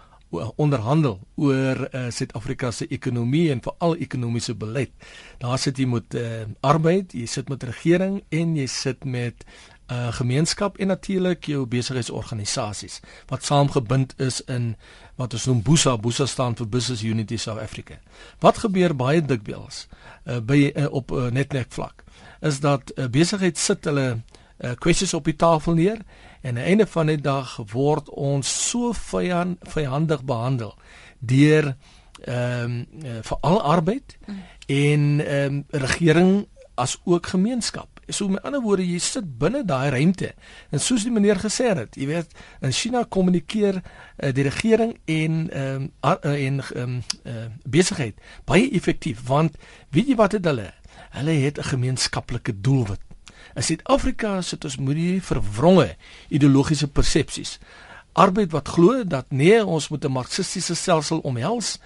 [0.55, 4.93] onderhandel oor uh, Suid-Afrika se ekonomie en veral ekonomiese beleid.
[5.37, 9.45] Daar sit jy met uh, arbeid, jy sit met regering en jy sit met
[9.93, 14.73] uh, gemeenskap en natuurlik jou besigheidsorganisasies wat saamgebind is in
[15.15, 17.99] wat ons noem BUSA BUSA staan vir Business Unity South Africa.
[18.39, 19.85] Wat gebeur baie dikwels
[20.25, 22.03] uh, by uh, op uh, netwerk vlak
[22.41, 26.01] is dat uh, besigheid sit hulle uh, kwessies op die tafel neer
[26.41, 30.75] en aan die einde van die dag word ons so vyand, vyandig behandel
[31.19, 31.75] deur
[32.23, 34.43] ehm um, uh, vir al arbeid mm.
[34.65, 39.89] en ehm um, regering as ook gemeenskap So met ander woorde, jy sit binne daai
[39.89, 40.33] ruimte.
[40.71, 45.49] En soos die meneer gesê het, jy weet, in China kommunikeer uh, die regering en
[45.49, 49.55] ehm um, uh, en ehm um, uh, besigheid baie effektief want
[49.95, 50.73] weet jy wat het hulle?
[51.13, 52.99] Hulle het 'n gemeenskaplike doelwit.
[53.55, 55.95] In Suid-Afrika sit ons met hierdie verwronge
[56.29, 57.59] ideologiese persepsies.
[58.13, 61.79] Arbeid wat glo dat nee, ons moet 'n marxistiese stelsel omhels.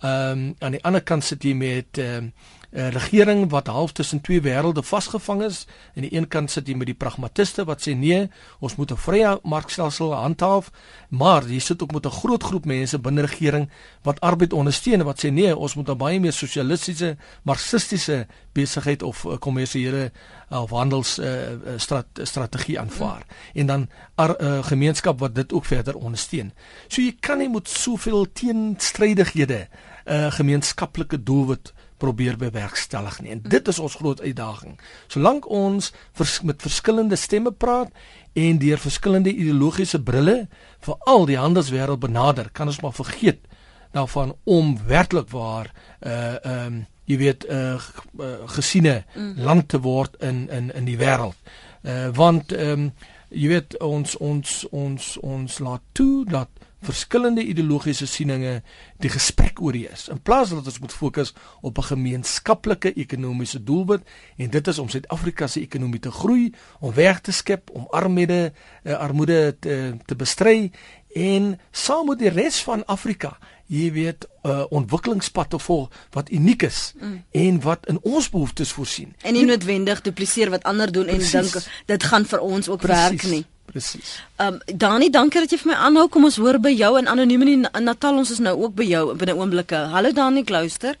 [0.00, 2.32] Ehm um, aan die ander kant sit jy met ehm um,
[2.72, 5.66] 'n uh, regering wat half tussen twee wêrelde vasgevang is.
[5.96, 8.30] Aan die een kant sit jy met die pragmatiste wat sê nee,
[8.60, 10.70] ons moet 'n vrye markstelsel handhaaf,
[11.08, 13.68] maar jy sit ook met 'n groot groep mense binne regering
[14.02, 19.02] wat arbeid ondersteun en wat sê nee, ons moet 'n baie meer sosialistiese, marxistiese besigheid
[19.02, 20.12] of uh, kommersiële
[20.50, 21.28] uh, of handels uh,
[21.76, 23.22] strat, strategie aanvaar.
[23.26, 23.60] Mm.
[23.60, 26.52] En dan 'n uh, gemeenskap wat dit ook verder ondersteun.
[26.88, 29.68] So jy kan nie met soveel teenstrydighede
[30.04, 33.30] 'n uh, gemeenskaplike doelwit probeer bewerkstellig nie.
[33.36, 34.74] En dit is ons groot uitdaging.
[35.12, 37.92] Solank ons vers, met verskillende stemme praat
[38.32, 40.38] en deur verskillende ideologiese brille
[40.82, 43.44] vir al die handelswêreld benader, kan ons maar vergeet
[43.92, 49.34] daarvan om werklik waar uh ehm um, jy weet uh, uh gesiene mm.
[49.36, 51.36] land te word in in in die wêreld.
[51.82, 52.92] Uh want ehm um,
[53.28, 56.48] jy weet ons ons ons ons laat toe dat
[56.82, 58.62] verskillende ideologiese sieninge
[59.02, 64.02] die gesprek oor is in plaas dat ons moet fokus op 'n gemeenskaplike ekonomiese doelwit
[64.36, 68.52] en dit is om Suid-Afrika se ekonomie te groei, om werk te skep, om armoede
[68.84, 70.70] uh, armoede te, te bestry
[71.14, 73.38] en saam met die res van Afrika
[73.72, 77.24] jy weet 'n uh, ontwikkelingspad te volg wat uniek is mm.
[77.30, 79.14] en wat in ons behoeftes voorsien.
[79.22, 81.34] En nie noodwendig dupliseer wat ander doen Precies.
[81.34, 83.08] en dink dit gaan vir ons ook Precies.
[83.08, 83.44] werk nie.
[83.70, 84.18] Presies.
[84.36, 86.08] Ehm um, Dani, dankie dat jy vir my aanhou.
[86.08, 88.18] Kom ons hoor by jou en anoniem in Natal.
[88.18, 89.86] Ons is nou ook by jou binne oomblikke.
[89.94, 90.98] Hallo Dani, luister.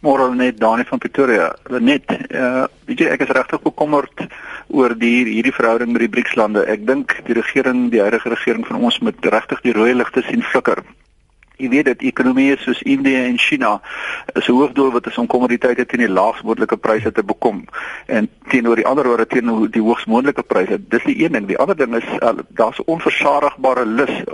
[0.00, 1.50] Môre net Dani van Pretoria.
[1.80, 4.24] Net, uh weet jy ek is regtig bekommerd
[4.68, 6.64] oor die hierdie verhouding met die BRICS-lande.
[6.66, 10.42] Ek dink die regering, die huidige regering van ons moet regtig die rooi ligte sien
[10.42, 10.82] flikker
[11.60, 13.80] Jy weet dat ekonomieë soos Indië en China
[14.34, 17.64] is 'n hoofdoel wat is om kommoditeite teen die laagste moontlike pryse te bekom
[18.06, 20.80] en teenoor die ander oor teenoor die hoogste moontlike pryse.
[20.88, 21.46] Dis die een ding.
[21.46, 24.24] Die ander ding is uh, daar's onversadigbare lus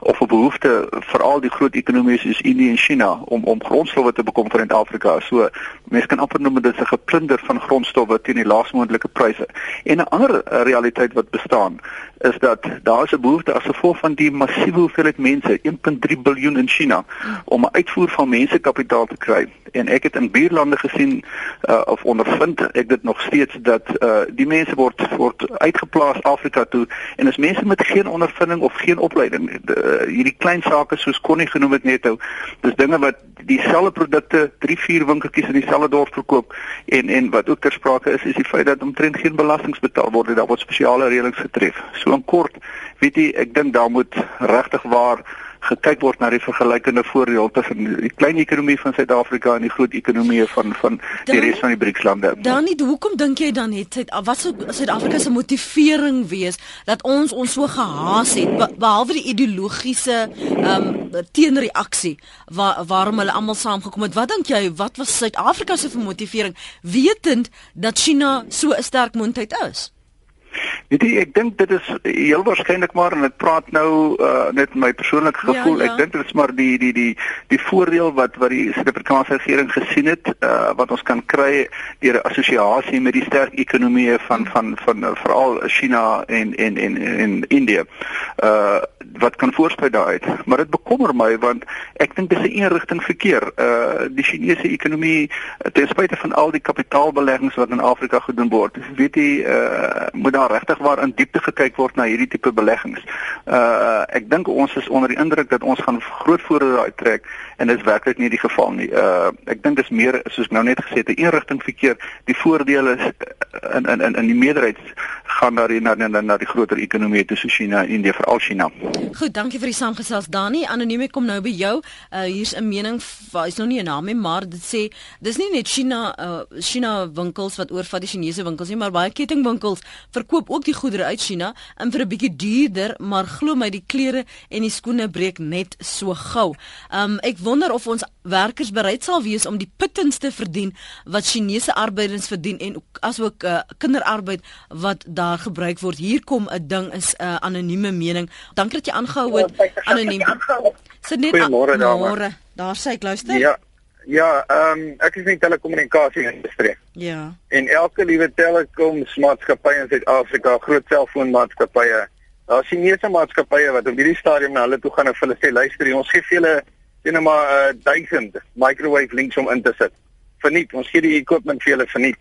[0.00, 4.12] of 'n behoefte vir al die groot ekonomieë soos Indië en China om om grondstowwe
[4.12, 5.20] te bekom vir Suid-Afrika.
[5.20, 5.48] So
[5.88, 9.46] mense kan amper noem dit 'n geplunder van grondstowwe teen die laagste moontlike pryse.
[9.84, 11.80] En 'n ander uh, realiteit wat bestaan
[12.24, 16.56] is dat daar is 'n behoefte as gevolg van die massiewe hoeveelheid mense, 1.3 miljard
[16.56, 17.04] in China,
[17.44, 19.46] om 'n uitvoer van mensekapitaal te kry.
[19.72, 21.24] En ek het in buurlande gesien
[21.62, 26.64] uh, of ondervind ek dit nog steeds dat uh, die mense word word uitgeplaas Afrika
[26.64, 30.96] toe en as mense met geen ondervinding of geen opleiding de, uh, hierdie klein sake
[30.96, 32.18] soos Connie genoem het net nou,
[32.60, 36.54] dis dinge wat dieselfde produkte 3, 4 winkeltjies in dieselfde dorp verkoop
[36.86, 40.10] en en wat ook ter sprake is is die feit dat omtrent geen belasting betaal
[40.10, 41.82] word, daar word spesiale reëlings getref.
[41.92, 42.56] So in kort,
[43.02, 45.24] weet jy, ek dink daar moet regtig waar
[45.68, 49.94] gekyk word na die vergelykende voordeel tussen die klein ekonomie van Suid-Afrika en die groot
[49.96, 52.34] ekonomie van van die dan, res van die BRICS-lande.
[52.44, 57.02] Dan nie, hoekom dink jy dan het Suid wat sou Suid-Afrika se motivering wees dat
[57.08, 60.92] ons ons so gehaas het behalwe die ideologiese ehm um,
[61.34, 62.16] teenreaksie
[62.52, 64.16] waar waarom hulle almal saamgekom het.
[64.18, 69.54] Wat dink jy wat was Suid-Afrika se motivering wetend dat China so 'n sterk mondheid
[69.70, 69.92] is?
[70.88, 74.74] Weet jy, ek dink dit is heel waarskynlik maar en ek praat nou uh, net
[74.74, 75.80] my persoonlike ja, gevoel.
[75.80, 75.92] Ja, ja.
[75.92, 77.12] Ek dink dit is maar die die die
[77.52, 81.66] die voordeel wat wat die Suid-Afrikaanse regering gesien het uh, wat ons kan kry
[82.04, 86.54] deur 'n assosiasie met die sterk ekonomieë van van van, van uh, veral China en
[86.54, 87.84] en en en Indië.
[88.44, 88.82] Uh
[89.18, 90.24] wat kan voorspel daaruit.
[90.46, 91.64] Maar dit bekommer my want
[91.96, 93.52] ek dink dis 'n eenrigting verkeer.
[93.56, 95.30] Uh die Chinese ekonomie
[95.72, 98.76] ten spyte van al die kapitaalbeleggings wat in Afrika gedoen word.
[98.96, 103.04] Weet jy uh moet daar regtig waar in diepte gekyk word na hierdie tipe beleggings.
[103.46, 107.66] Uh ek dink ons is onder die indruk dat ons gaan groot voordele uittrek en
[107.66, 108.90] dit is werklik nie die geval nie.
[108.90, 111.96] Uh ek dink dis meer soos ek nou net gesê het 'n eenrigting verkeer.
[112.24, 113.12] Die voordele is
[113.74, 114.78] in in in in die meerderheid
[115.24, 118.70] gaan daar na na na die groter ekonomieë tussen China en Indië veral China.
[119.12, 120.62] Goed, dankie vir die saamgesels Dani.
[120.64, 121.74] Anoniem kom nou by jou.
[122.10, 123.02] Uh hier's 'n mening,
[123.46, 127.10] is nou nie 'n naam nie, maar dit sê dis nie net China uh China
[127.12, 131.20] winkels wat oorvat die Chinese winkels nie, maar baie kettingwinkels verkoop ook die goedere uit
[131.20, 135.38] China en vir 'n bietjie duurder, maar glo my die klere en die skoene breek
[135.38, 136.54] net so gou.
[136.90, 140.72] Um ek wonder of ons werkers bereid sal wees om die pittends te verdien
[141.04, 146.00] wat Chinese arbeiders verdien en asook uh, kinderarbeid wat daar gebruik word.
[146.00, 148.30] Hier kom 'n ding is 'n uh, anonieme mening.
[148.54, 150.22] Dankie dat jy aangehou het ja, anoniem.
[151.00, 152.76] Sit net môre daar.
[152.76, 153.38] Sê ek luister.
[153.38, 153.58] Ja.
[154.06, 156.76] Ja, ehm um, ek is in telekommunikasie industrie.
[156.92, 157.34] Ja.
[157.48, 162.08] En elke liewe telekommaatskappy in Suid-Afrika, groot selfoonmaatskappye,
[162.46, 165.36] daar sien nie se maatskappye wat op hierdie stadium na hulle toe gaan en hulle
[165.40, 166.54] sê luister, ons gee vir julle
[167.12, 169.92] net maar uh, 1000 microwave links om in te sit.
[170.38, 172.20] Verniet, ons gee die equipment vir julle verniet.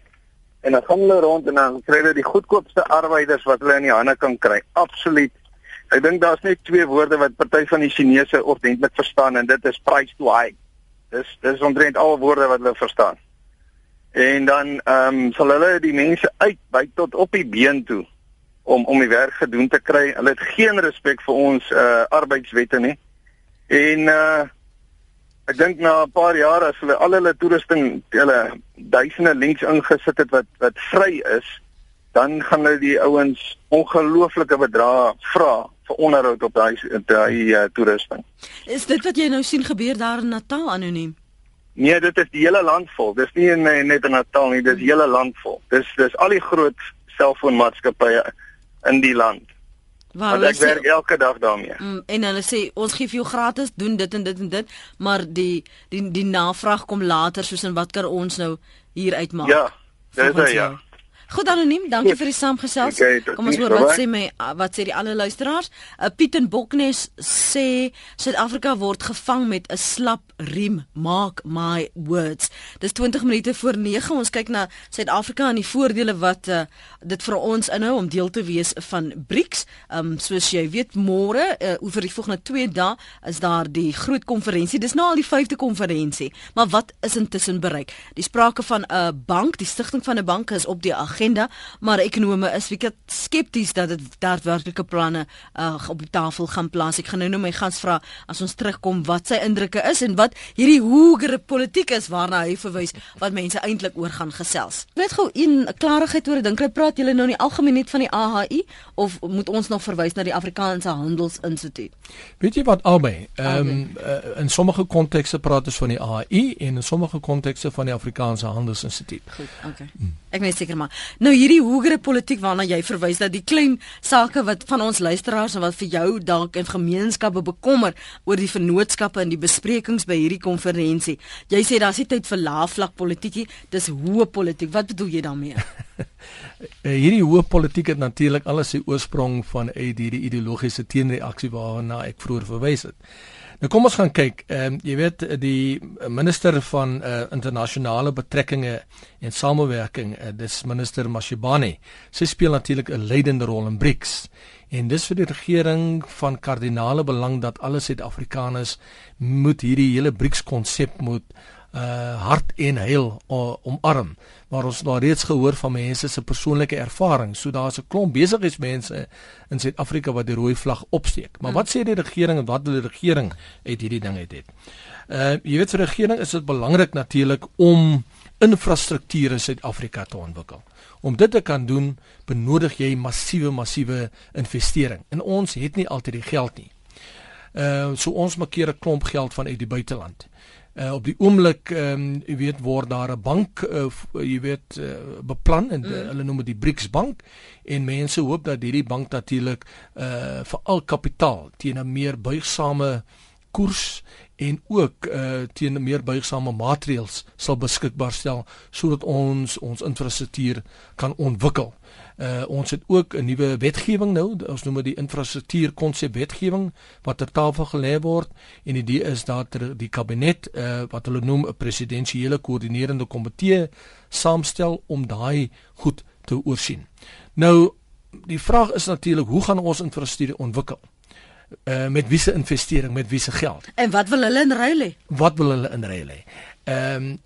[0.63, 3.87] En dan gaan hulle rond en dan kry hulle die goedkoopste arbeiders wat hulle in
[3.89, 4.61] die hande kan kry.
[4.79, 5.31] Absoluut
[5.93, 9.65] Ek dink daar's net twee woorde wat party van die Chinese ordentlik verstaan en dit
[9.69, 10.55] is price to high.
[11.13, 13.19] Dis dis omtrent al woorde wat hulle verstaan.
[14.11, 18.01] En dan ehm um, sal hulle die mense uitbuit tot op die been toe
[18.63, 20.13] om om die werk gedoen te kry.
[20.17, 22.97] Hulle het geen respek vir ons uh arbeidswette nie.
[23.67, 24.41] En uh
[25.47, 30.17] ek dink na 'n paar jaar as hulle al hulle toerusting, hulle duisende links ingesit
[30.17, 31.47] het wat wat vry is,
[32.13, 36.75] dan gaan hulle die ouens ongelooflike bedrae vra vir onderhoud op daai
[37.05, 38.23] daai uh, toerusting.
[38.65, 41.15] Is dit wat jy nou sien gebeur daar in Natal anoniem?
[41.73, 43.13] Nee, dit is die hele land vol.
[43.17, 45.59] Dis nie in, net in Natal nie, dis die hele land vol.
[45.73, 46.77] Dis dis al die groot
[47.17, 48.21] selfoonmaatskappye
[48.89, 49.52] in die land.
[50.13, 51.75] Waar ek werk elke dag daarmee.
[51.79, 54.73] Mm, en hulle sê ons gee vir jou gratis doen dit en dit en dit,
[54.97, 58.57] maar die die die navraag kom later soos en wat kan ons nou
[58.93, 59.49] hier uitmaak?
[59.49, 59.65] Ja.
[60.13, 60.69] Dis ja.
[60.69, 60.77] Jou.
[61.33, 62.99] Goed anoniem, dankie vir die saamgesels.
[62.99, 64.27] Okay, Kom ons hoor wat sê my
[64.59, 65.71] wat sê die ander luisteraars.
[65.97, 67.89] Uh, Piet en Boknes sê
[68.21, 70.85] Suid-Afrika word gevang met 'n slap riem.
[70.93, 72.51] Mark my words.
[72.79, 74.15] Dis 20 minute voor 9.
[74.15, 76.65] Ons kyk na Suid-Afrika en die voordele wat uh,
[77.01, 79.65] dit vir ons inhou om deel te wees van BRICS.
[79.89, 84.25] Um soos jy weet môre uh, oor die volgende 2 dae is daar die groot
[84.25, 84.79] konferensie.
[84.79, 86.31] Dis nou al die 5de konferensie.
[86.53, 87.89] Maar wat is intussen bereik?
[88.13, 91.49] Die sprake van 'n bank, die stigting van 'n bank is op die agenda agenda,
[91.79, 95.25] maar ekonome is baie skepties dat dit daadwerklike planne
[95.59, 96.99] uh, op die tafel gaan plaas.
[96.99, 100.17] Ek gaan nou nou my gas vra as ons terugkom wat sy indrukke is en
[100.19, 104.83] wat hierdie hoëre politiek is waarna hy verwys wat mense eintlik oor gaan gesels.
[104.99, 108.03] Net gou een klarigheid oor, dink jy praat julle nou in die algemeen net van
[108.03, 108.63] die AHI
[108.99, 111.93] of moet ons nog verwys na die Afrikaanse Handelsinstituut?
[112.43, 113.29] Weet jy wat albei?
[113.39, 117.71] Ehm um, uh, in sommige kontekste praat ons van die AHI en in sommige kontekste
[117.71, 119.23] van die Afrikaanse Handelsinstituut.
[119.37, 119.87] Goed, okay.
[119.97, 120.13] Hmm.
[120.33, 120.91] Ek weet seker maar.
[121.21, 125.57] Nou hierdie hoëre politiek waarna jy verwys dat die klein sake wat van ons luisteraars
[125.57, 127.93] en wat vir jou dalk in gemeenskappe bekommer
[128.25, 131.19] oor die vennootskappe en die besprekings by hierdie konferensie.
[131.53, 134.73] Jy sê daar's nie tyd vir laafvlak politiekie, dis hoë politiek.
[134.73, 135.57] Wat bedoel jy daarmee?
[136.83, 141.99] Eh, hierdie hoë politiek het natuurlik alles sy oorsprong van uit hierdie ideologiese teenreaksie waarna
[142.07, 142.95] ek vroeër verwys het.
[143.61, 144.43] Nou kom ons gaan kyk.
[144.47, 148.73] Ehm um, jy weet die minister van uh, internasionale betrekkinge
[149.21, 151.77] en samewerking, uh, dis minister Mashibane.
[152.11, 154.29] Sy speel natuurlik 'n leidende rol in BRICS.
[154.71, 158.79] En dis vir die regering van kardinale belang dat alle Suid-Afrikaners
[159.17, 161.23] moet hierdie hele BRICS konsep moet
[161.73, 164.15] uh hart en heel uh, omarm
[164.53, 167.33] maar ons nou reeds gehoor van mense se persoonlike ervaring.
[167.35, 169.07] So daar's 'n klomp besigheidsmense
[169.49, 171.41] in Suid-Afrika wat die rooi vlag opsteek.
[171.41, 173.33] Maar wat sê die regering en wat wil die regering
[173.65, 174.47] uit hierdie ding uit het
[175.09, 178.03] uh jy weet vir die regering is dit belangrik natuurlik om
[178.39, 180.63] infrastruktuur in Suid-Afrika te ontwikkel.
[181.01, 185.03] Om dit te kan doen benodig jy massiewe massiewe investering.
[185.09, 186.71] En ons het nie altyd die geld nie.
[187.53, 190.27] Uh so ons maak keer 'n klomp geld van uit die buiteland
[190.73, 194.77] Uh, op die oomblik ehm um, jy weet word daar 'n bank uh, jy weet
[194.81, 195.91] uh, beplan en mm.
[195.91, 197.21] uh, hulle noem dit die BRICS bank
[197.63, 203.03] en mense hoop dat hierdie bank natuurlik uh vir al kapitaal teen 'n meer buigsame
[203.51, 204.03] koers
[204.35, 210.63] en ook uh teen meer buigsame maatreëls sal beskikbaar stel sodat ons ons infrastruktuur
[210.95, 211.73] kan ontwikkel.
[212.17, 216.73] Uh ons het ook 'n nuwe wetgewing nou, ons noem dit die infrastruktuur konsep wetgewing
[217.01, 218.29] wat ter tafel gelê word
[218.63, 223.69] en die idee is dat die kabinet uh wat hulle noem 'n presidensiële koördinerende komitee
[224.09, 226.87] saamstel om daai goed te oorsien.
[227.33, 227.73] Nou
[228.25, 230.79] die vraag is natuurlik hoe gaan ons infrastruktuur ontwikkel?
[231.63, 233.67] Uh met wiese investering, met wiese geld?
[233.75, 234.95] En wat wil hulle in ruil hê?
[235.07, 236.23] Wat wil hulle in ruil hê?
[236.63, 237.21] Ehm um,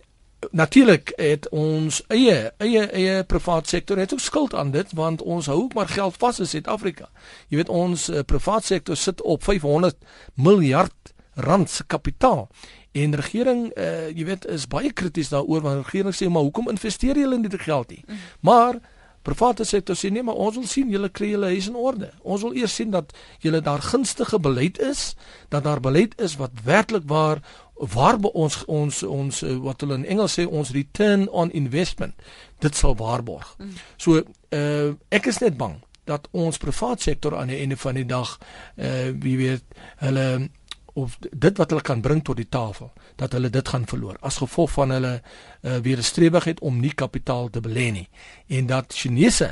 [0.52, 5.46] natuurlik het ons eie eie eie privaat sektor het ook skuld aan dit want ons
[5.46, 7.10] hou ook maar geld vas in Suid-Afrika.
[7.48, 9.96] Jy weet ons uh, privaat sektor sit op 500
[10.34, 12.48] miljard rand se kapitaal.
[12.92, 17.18] En regering uh, jy weet is baie krities daaroor want regering sê maar hoekom investeer
[17.18, 18.04] julle in dit geld nie?
[18.08, 18.22] Mm.
[18.40, 18.80] Maar
[19.28, 22.10] private sektor sê nee maar ons wil sien julle kry julle huis in orde.
[22.24, 25.16] Ons wil eers sien dat julle daar gunstige beleid is,
[25.54, 27.44] dat daar beleid is wat werklik waar
[27.78, 32.16] waarbe ons ons ons eh, wat hulle in Engels sê ons return on investment
[32.63, 33.56] dit sal waarborg.
[33.58, 33.76] Mm.
[33.98, 34.24] So
[34.56, 38.38] uh ek is net bang dat ons privaat sektor aan die einde van die dag
[38.76, 40.50] uh wie weet hulle
[40.98, 44.42] of dit wat hulle kan bring tot die tafel dat hulle dit gaan verloor as
[44.42, 48.10] gevolg van hulle uh weerstrewigheid om nie kapitaal te belê nie
[48.48, 49.52] en dat Chinese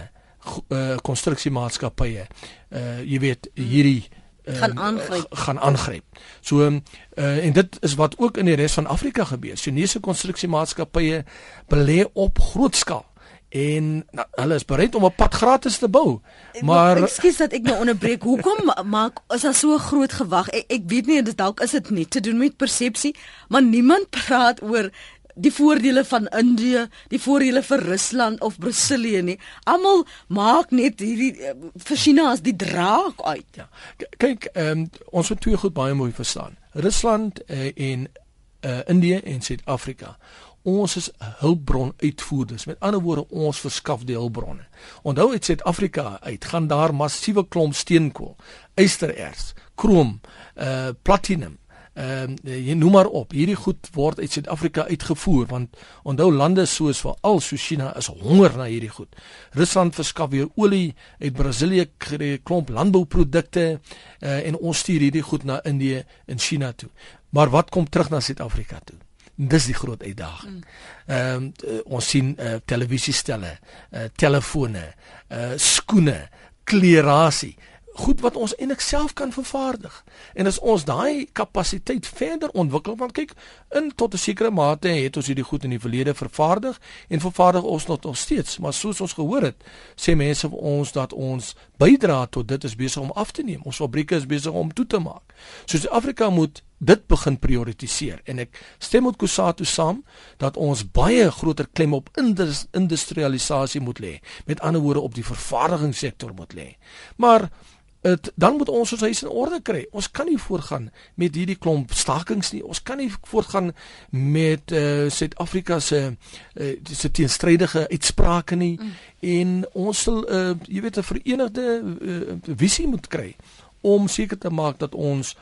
[0.70, 6.04] uh konstruksiemaatskappye uh jy weet hierdie mm uh, gaan aangryp gaan aangryp.
[6.42, 9.58] So uh, en dit is wat ook in die res van Afrika gebeur.
[9.58, 11.24] Chinese konstruksiemaatskappye
[11.68, 13.06] belê op groot skaal
[13.56, 16.20] en nou, hulle is bereid om 'n pad gratis te bou.
[16.62, 18.24] Maar ekskuus dat ek nou onderbreek.
[18.24, 20.50] Hoekom maak is daar so groot gewag?
[20.50, 23.16] Ek, ek weet nie dit dalk is dit net te doen met persepsie,
[23.48, 24.92] maar niemand praat oor
[25.36, 29.38] die voordele van Indië, die voordele vir Rusland of Brasilië nie.
[29.64, 33.60] Almal maak net hierdie uh, vir China as die draak uit.
[33.60, 33.70] Ja.
[34.18, 36.58] Kyk, ehm um, ons moet twee goed baie mooi verstaan.
[36.72, 38.08] Rusland uh, en
[38.66, 40.16] uh, Indië en Suid-Afrika.
[40.66, 41.12] Ons is
[41.44, 42.66] hulpbron uitvoerders.
[42.66, 44.66] Met ander woorde, ons verskaf die hulpbronne.
[45.04, 48.34] Onthou uit Suid-Afrika uit gaan daar massiewe klomp steenkool,
[48.74, 50.20] ystererts, krom,
[50.56, 51.60] uh platinum
[51.96, 53.32] ehm uh, jy noem maar op.
[53.32, 58.58] Hierdie goed word uit Suid-Afrika uitgevoer want onthou lande soos veral so China is honger
[58.58, 59.16] na hierdie goed.
[59.56, 61.88] Rusland verskaf weer olie uit Brasilië
[62.44, 66.90] klomp landbouprodukte uh, en ons stuur hierdie goed na Indië en China toe.
[67.30, 68.98] Maar wat kom terug na Suid-Afrika toe?
[69.36, 70.64] Dis die groot uitdaging.
[71.08, 73.58] Ehm um, uh, ons sien uh, televisiestelle,
[73.92, 74.84] uh, telefone,
[75.32, 76.28] uh, skoene,
[76.64, 77.56] klerasie
[77.96, 80.04] goed wat ons eintlik self kan vervaardig.
[80.34, 83.34] En as ons daai kapasiteit verder ontwikkel, want kyk,
[83.72, 87.64] in tot 'n sekere mate het ons hierdie goed in die verlede vervaardig en vervaardig
[87.64, 89.64] ons nog steeds, maar soos ons gehoor het,
[89.96, 93.62] sê mense vir ons dat ons bydra tot dit is besig om af te neem.
[93.64, 95.34] Ons fabrieke is besig om toe te maak.
[95.66, 100.02] So Suid-Afrika moet dit begin prioritiseer en ek stem met Kusatu saam
[100.42, 104.14] dat ons baie groter klem op industrialisasie moet lê
[104.46, 106.68] met ander woorde op die vervaardigingssektor moet lê
[107.16, 107.48] maar
[108.06, 109.82] het, dan moet ons ons huis in orde kry.
[109.92, 112.62] Ons kan nie voortgaan met hierdie klomp stakings nie.
[112.66, 113.72] Ons kan nie voortgaan
[114.10, 118.76] met uh, Suid-Afrika se uh, se teenstrydige uitsprake nie.
[118.80, 118.96] Mm.
[119.26, 123.36] en ons sal uh, jy weet 'n verenigde uh, visie moet kry
[123.82, 125.36] om seker te maak dat ons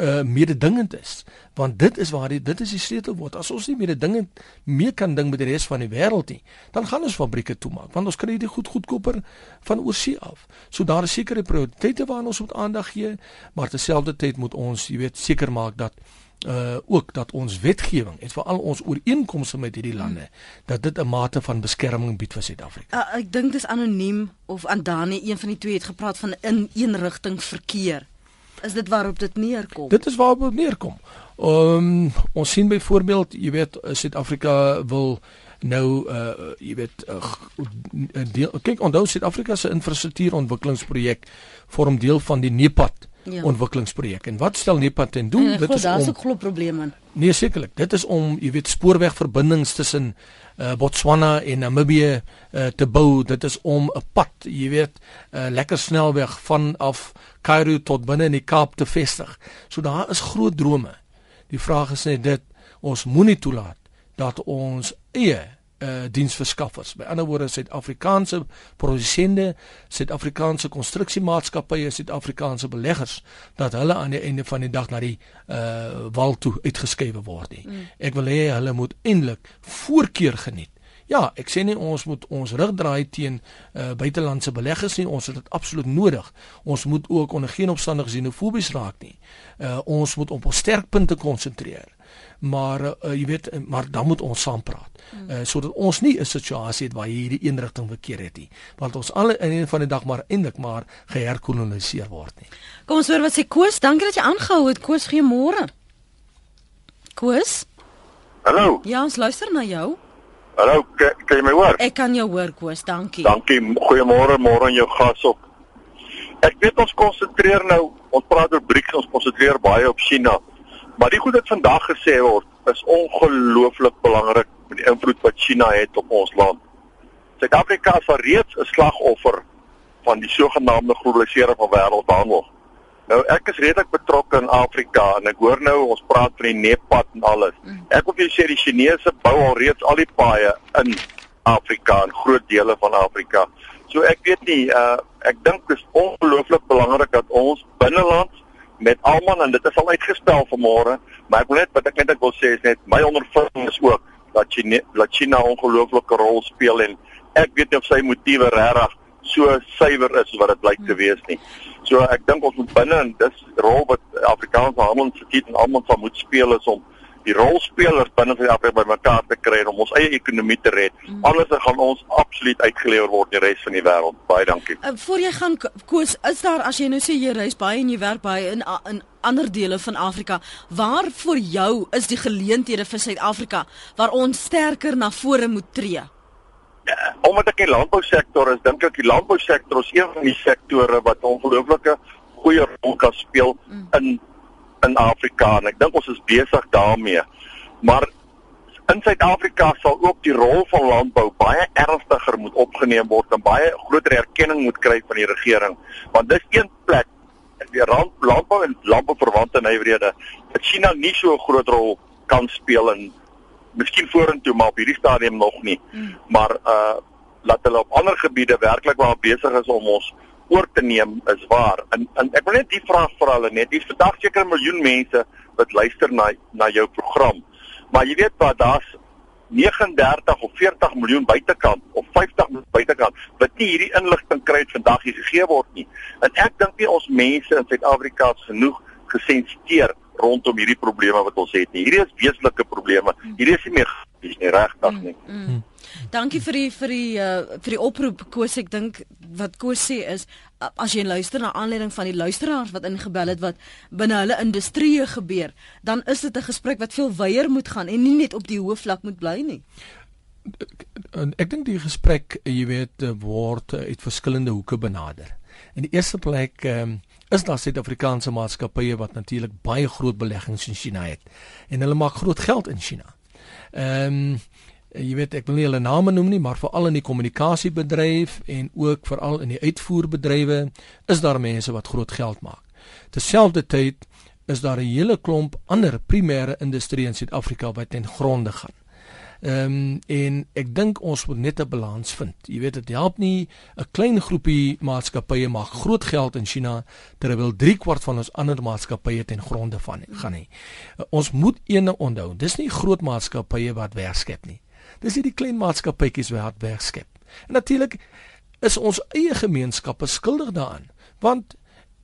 [0.00, 1.24] uh mededingend is
[1.54, 5.14] want dit is waar die, dit is die sleutelwoord as ons nie mededingend mee kan
[5.14, 8.16] ding met die res van die wêreld nie dan gaan ons fabrieke toemaak want ons
[8.16, 9.20] kry dit goed goedkoper
[9.60, 13.14] van oorsee af so daar is sekere prioriteite waaraan ons moet aandag gee
[13.52, 15.92] maar terselfdertyd moet ons jy weet seker maak dat
[16.46, 20.28] uh ook dat ons wetgewing en veral ons ooreenkomste met hierdie lande
[20.64, 22.96] dat dit 'n mate van beskerming bied vir Suid-Afrika.
[22.98, 26.68] Uh, ek dink dis anoniem of Andani een van die twee het gepraat van in
[26.74, 28.06] een rigting verkeer.
[28.62, 29.88] Is dit waarop dit neerkom?
[29.88, 30.98] Dit is waarop dit neerkom.
[31.38, 35.18] Um, ons sien byvoorbeeld, jy weet, Suid-Afrika wil
[35.62, 37.32] nou uh jy weet uh,
[38.34, 41.28] deel kyk onthou Suid-Afrika se infrastruktuurontwikkelingsprojek
[41.74, 43.42] vorm deel van die NEPAD ja.
[43.42, 44.26] ontwikkelingsprojek.
[44.26, 45.42] En wat stel NEPAD ten doel?
[45.42, 46.90] Ja, dit is om Daar's ook groot probleme.
[47.12, 47.70] Nee, sekerlik.
[47.74, 50.14] Dit is om jy weet spoorwegverbindings tussen
[50.56, 53.24] uh, Botswana en Namibië uh, te bou.
[53.24, 54.98] Dit is om 'n pad, jy weet,
[55.32, 59.38] 'n uh, lekker snelweg vanaf Kairo tot binne in die Kaap te vestig.
[59.68, 60.94] So daar is groot drome.
[61.48, 62.42] Die vraag is net dit,
[62.80, 63.76] ons moenie toelaat
[64.16, 65.40] dat ons eie
[65.82, 66.94] uh diensverskaffers.
[66.94, 68.42] By ander woorde Suid-Afrikaanse
[68.76, 69.54] produsente,
[69.88, 73.22] Suid-Afrikaanse konstruksiemaatskappye, Suid-Afrikaanse beleggers
[73.60, 75.18] dat hulle aan die einde van die dag na die
[75.48, 77.64] uh wal toe uitgeskuif word nie.
[77.66, 77.88] Mm.
[77.98, 80.70] Ek wil hê hulle moet eintlik voorkeur geniet.
[81.10, 83.40] Ja, ek sê nie ons moet ons rug draai teen
[83.76, 85.08] uh buitelandse beleggers nie.
[85.08, 86.28] Ons het dit absoluut nodig.
[86.64, 89.18] Ons moet ook onder geen omstandighede xenofobies raak nie.
[89.58, 91.90] Uh ons moet op ons sterkpunte konsentreer
[92.42, 94.90] maar uh, jy weet maar dan moet ons saam praat.
[95.28, 99.12] Uh, sodat ons nie 'n situasie het waar hierdie eenrigting verkeer het nie, want ons
[99.12, 102.48] alle in een van die dag maar eintlik maar geherkoloniseer word nie.
[102.86, 104.80] Kom ons hoor wat sê Koos, dankie dat jy aangehou het.
[104.80, 105.68] Koos, goeiemôre.
[107.14, 107.64] Koos?
[108.42, 108.80] Hallo.
[108.84, 109.96] Ja, ons luister na jou.
[110.56, 111.78] Hallo, kan jy my hoor?
[111.78, 112.82] Ek kan jou hoor, Koos.
[112.84, 113.24] Dankie.
[113.24, 113.60] Dankie.
[113.60, 115.38] Goeiemôre, môre aan jou gas op.
[116.42, 120.40] Ek weet ons konsentreer nou, ons praat oor BRICS, ons konsentreer baie op China.
[121.02, 125.70] Maar die goed wat vandag gesê word is ongelooflik belangrik met die invloed wat China
[125.74, 126.60] het op ons land.
[127.42, 129.42] Suid-Afrika is reeds 'n slagoffer
[130.04, 132.46] van die sogenaamde globalisering van wêreldhandel.
[133.06, 136.54] Nou ek is redelik betrokke in Afrika en ek hoor nou ons praat van die
[136.54, 137.54] Nepad en alles.
[137.62, 137.84] Mm.
[137.88, 140.94] Ek wil vir jou sê die Chinese bou al reeds al die paaie in
[141.42, 143.46] Afrika en groot dele van Afrika.
[143.88, 148.41] So ek weet nie uh ek dink dit is ongelooflik belangrik dat ons binneland
[148.82, 150.96] met almal en dit is al uitgespel vanmôre,
[151.30, 153.78] maar ek wil net wat ek net ek wil sê is net my ondervinding is
[153.82, 154.02] ook
[154.34, 156.96] dat China dat China ongelooflike rol speel en
[157.38, 158.98] ek weet nie of sy motiewe regtig
[159.32, 161.38] so suiwer is wat dit blyk te wees nie.
[161.86, 164.02] So ek dink ons moet binne en dis rol wat
[164.32, 166.82] Afrikaanse Handelsinstituut en almal van moet speel is om
[167.26, 170.94] die rolspelers binne Suid-Afrika bymekaar te kry om ons eie ekonomie te red.
[171.06, 171.20] Mm.
[171.28, 174.18] Anders dan gaan ons absoluut uitgelewer word die res van die wêreld.
[174.30, 174.76] Baie dankie.
[174.82, 175.56] Uh, voor jy gaan
[175.90, 178.64] koes, is daar as jy nou sê jy reis baie en jy werk baie in
[178.90, 183.62] in ander dele van Afrika, waar vir jou is die geleenthede vir Suid-Afrika
[183.96, 186.02] waar ons sterker na vore moet tree?
[186.88, 186.96] Ja,
[187.28, 190.98] omdat ek in die landbousektor is, dink ek die landbousektor is een van die sektore
[191.06, 191.94] wat ongelooflike
[192.42, 193.86] goeie rol kan speel mm.
[194.00, 194.18] in
[194.86, 197.22] in Afrika en ek dink ons is besig daarmee.
[197.80, 198.08] Maar
[198.92, 203.70] in Suid-Afrika sal ook die rol van landbou baie ernstiger moet opgeneem word en baie
[203.86, 205.76] groter erkenning moet kry van die regering.
[206.12, 207.08] Want dis een plek
[207.72, 210.12] die rand landbou en landbouverwante nywerhede
[210.52, 213.12] dat China nie so 'n groot rol kan speel in
[213.72, 215.80] miskien vorentoe maar op hierdie stadium nog nie.
[215.92, 216.16] Mm.
[216.28, 216.98] Maar uh
[217.42, 220.14] laat hulle op ander gebiede werklik waar besig is om ons
[220.52, 221.84] oor te neem is waar.
[221.96, 223.70] En, en ek wil net die vraag vra hulle net.
[223.72, 225.24] Dis vandag seker 'n miljoen mense
[225.56, 227.40] wat luister na na jou program.
[227.92, 228.88] Maar jy weet wat daar's
[229.52, 235.02] 39 of 40 miljoen buitekant of 50 miljoen buitekant wat nie hierdie inligting kry vandag
[235.02, 235.86] hier gegee word nie.
[236.20, 238.80] En ek dink nie ons mense in Suid-Afrika is genoeg
[239.12, 239.92] gesensiteer
[240.22, 241.84] rondom hierdie probleme wat ons het nie.
[241.84, 243.12] Hierdie is wesenlike probleme.
[243.36, 243.92] Hierdie is nie meer
[244.24, 245.14] dis nie regtig nie.
[245.26, 245.60] Mm, mm.
[246.10, 249.02] Dankie vir die vir die uh, vir die oproep Koos ek dink
[249.38, 250.26] wat Koos sê is
[250.58, 253.56] as jy luister na aanleiding van die luisteraars wat ingebel het wat
[253.90, 258.02] binne hulle industrie gebeur dan is dit 'n gesprek wat veel wyeer moet gaan en
[258.02, 259.62] nie net op die hoofvlak moet bly nie.
[261.10, 265.36] En ek dink die gesprek jy weet word uit verskillende hoeke benader.
[265.74, 270.74] In die eerste plek um, is daar Suid-Afrikaanse maatskappye wat natuurlik baie groot beleggings in
[270.74, 271.20] China het
[271.68, 273.14] en hulle maak groot geld in China.
[273.70, 274.40] Ehm um,
[274.94, 278.70] jy weet ek wil nie hulle name noem nie, maar veral in die kommunikasiebedryf en
[278.74, 280.70] ook veral in die uitvoerbedrywe
[281.06, 282.62] is daar mense wat groot geld maak.
[283.10, 284.06] Terselfdertyd
[284.46, 288.74] is daar 'n hele klomp ander primêre industrie in Suid-Afrika wat ten gronde gaan.
[289.42, 292.34] Ehm um, en ek dink ons moet net 'n balans vind.
[292.46, 296.84] Jy weet dit help nie 'n klein groepie maatskappye maak groot geld in China
[297.18, 300.48] terwyl 3 kwart van ons ander maatskappye ten gronde van gaan nie.
[300.98, 302.36] Uh, ons moet eene onthou.
[302.36, 304.60] Dis nie groot maatskappye wat werk skep nie.
[305.02, 307.08] Dis hierdie klein maatskappytjies wat werk skep.
[307.48, 307.98] En natuurlik
[308.62, 310.88] is ons eie gemeenskappe skuldig daaraan.
[311.20, 311.56] Want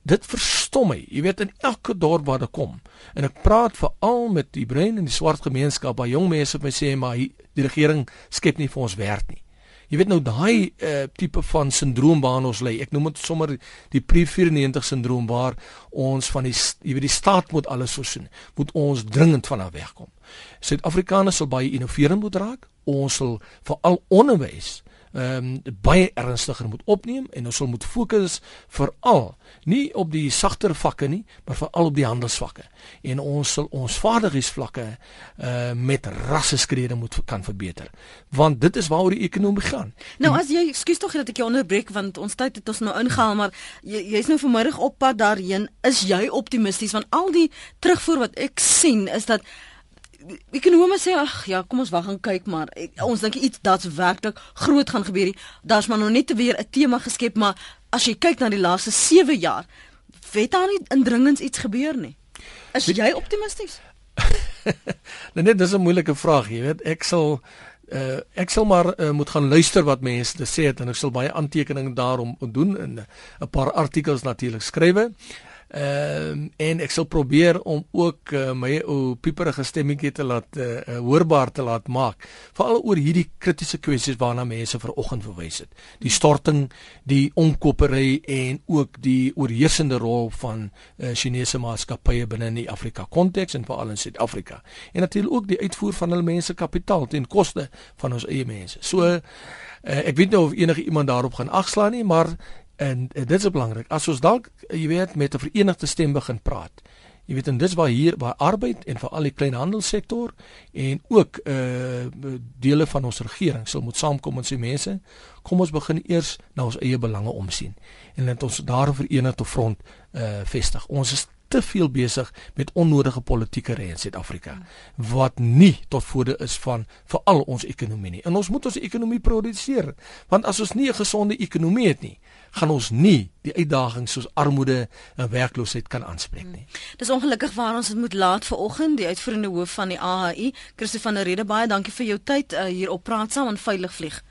[0.09, 0.99] dit verstom my.
[1.07, 2.79] Jy weet in elke dorp waar ek kom
[3.17, 6.67] en ek praat veral met die brein en die swart gemeenskap, baie jong mense wat
[6.67, 9.41] my sê maar die regering skep nie vir ons werk nie.
[9.89, 12.75] Jy weet nou daai uh, tipe van sindroom waarna ons lê.
[12.83, 13.55] Ek noem dit sommer
[13.93, 15.57] die pre-94 sindroom waar
[15.89, 18.27] ons van die jy weet die staat moet alles voorsien.
[18.59, 20.11] Moet ons dringend van af wegkom.
[20.61, 22.69] Suid-Afrikaners sal baie innoverend moet raak.
[22.89, 24.79] Ons sal veral onderwys
[25.13, 30.29] ehm um, baie ernstiger moet opneem en ons sal moet fokus veral nie op die
[30.31, 32.63] sagter vakke nie, maar veral op die handelsvakke.
[33.01, 34.85] En ons sal ons vaardigheidsvlakke
[35.37, 37.89] uh met rasseskrede moet kan verbeter.
[38.29, 39.93] Want dit is waaroor die ekonomie gaan.
[40.17, 42.93] Nou as jy skuis tog dat ek jou onderbreek want ons tyd het ons nou
[42.99, 45.69] ingehaal, maar jy jy's nou vanmiddag op pad daarheen.
[45.81, 47.49] Is jy optimisties want al die
[47.79, 49.41] terugvoer wat ek sien is dat
[50.51, 53.89] ekonome sê ag ja, kom ons wag en kyk maar ek, ons dink iets dat's
[53.95, 55.33] werklik groot gaan gebeur.
[55.63, 57.55] Daar's maar nog net weer 'n tema geskep, maar
[57.89, 59.65] as jy kyk na die laaste 7 jaar,
[60.31, 62.15] weet daar nie indringends iets gebeur nie.
[62.73, 63.79] Is jy optimisties?
[65.33, 67.41] nou net dis 'n moeilike vraag, jy weet, ek sal
[67.91, 70.99] uh, ek sal maar uh, moet gaan luister wat mense te sê het en ek
[70.99, 73.05] sal baie aantekeninge daarom doen en 'n
[73.41, 75.11] uh, paar artikels natuurlik skrywe.
[75.69, 80.57] Ehm um, en ek sal probeer om ook uh, my ou pieperige stemmetjie te laat
[80.57, 82.25] uh, hoorbaar te laat maak
[82.57, 85.69] veral oor hierdie kritiese kwessies waarna mense vanoggend verwys het.
[86.01, 86.71] Die storting,
[87.05, 90.65] die omkopery en ook die oorheersende rol van
[90.97, 94.63] uh, Chinese maatskappye binne in die Afrika konteks en veral in Suid-Afrika.
[94.93, 97.69] En natuurlik ook die uitvoer van hul mense kapitaal ten koste
[98.01, 98.81] van ons eie mense.
[98.81, 99.21] So uh,
[99.83, 102.33] ek weet nou of enige iemand daarop gaan agslaan nie, maar
[102.79, 103.89] En, en dit is belangrik.
[103.91, 106.81] As ons dalk jy weet met 'n verenigde stem begin praat.
[107.25, 110.31] Jy weet en dis waar hier waar arbeid en veral die kleinhandelsektor
[110.73, 112.07] en ook uh
[112.59, 114.99] dele van ons regering sal moet saamkom en sê mense,
[115.41, 117.75] kom ons begin eers na ons eie belange omsien
[118.15, 119.77] en laat ons daar verenigde front
[120.11, 120.87] uh vestig.
[120.87, 124.57] Ons is te veel besig met onnodige politieke reë in Suid-Afrika
[125.11, 128.23] wat nie tot voorde is van veral ons ekonomie nie.
[128.23, 129.93] En ons moet ons ekonomie produseer
[130.29, 132.19] want as ons nie 'n gesonde ekonomie het nie,
[132.51, 136.65] gaan ons nie die uitdagings soos armoede en werkloosheid kan aanspreek nie.
[136.65, 136.97] Hmm.
[136.97, 138.97] Dis ongelukkig waar ons dit moet laat vir oggend.
[138.97, 142.53] Die uitvoerende hoof van die AHI, Christo van der Rede, baie dankie vir jou tyd
[142.53, 144.23] uh, hier op Praat saam en veilig vlieg.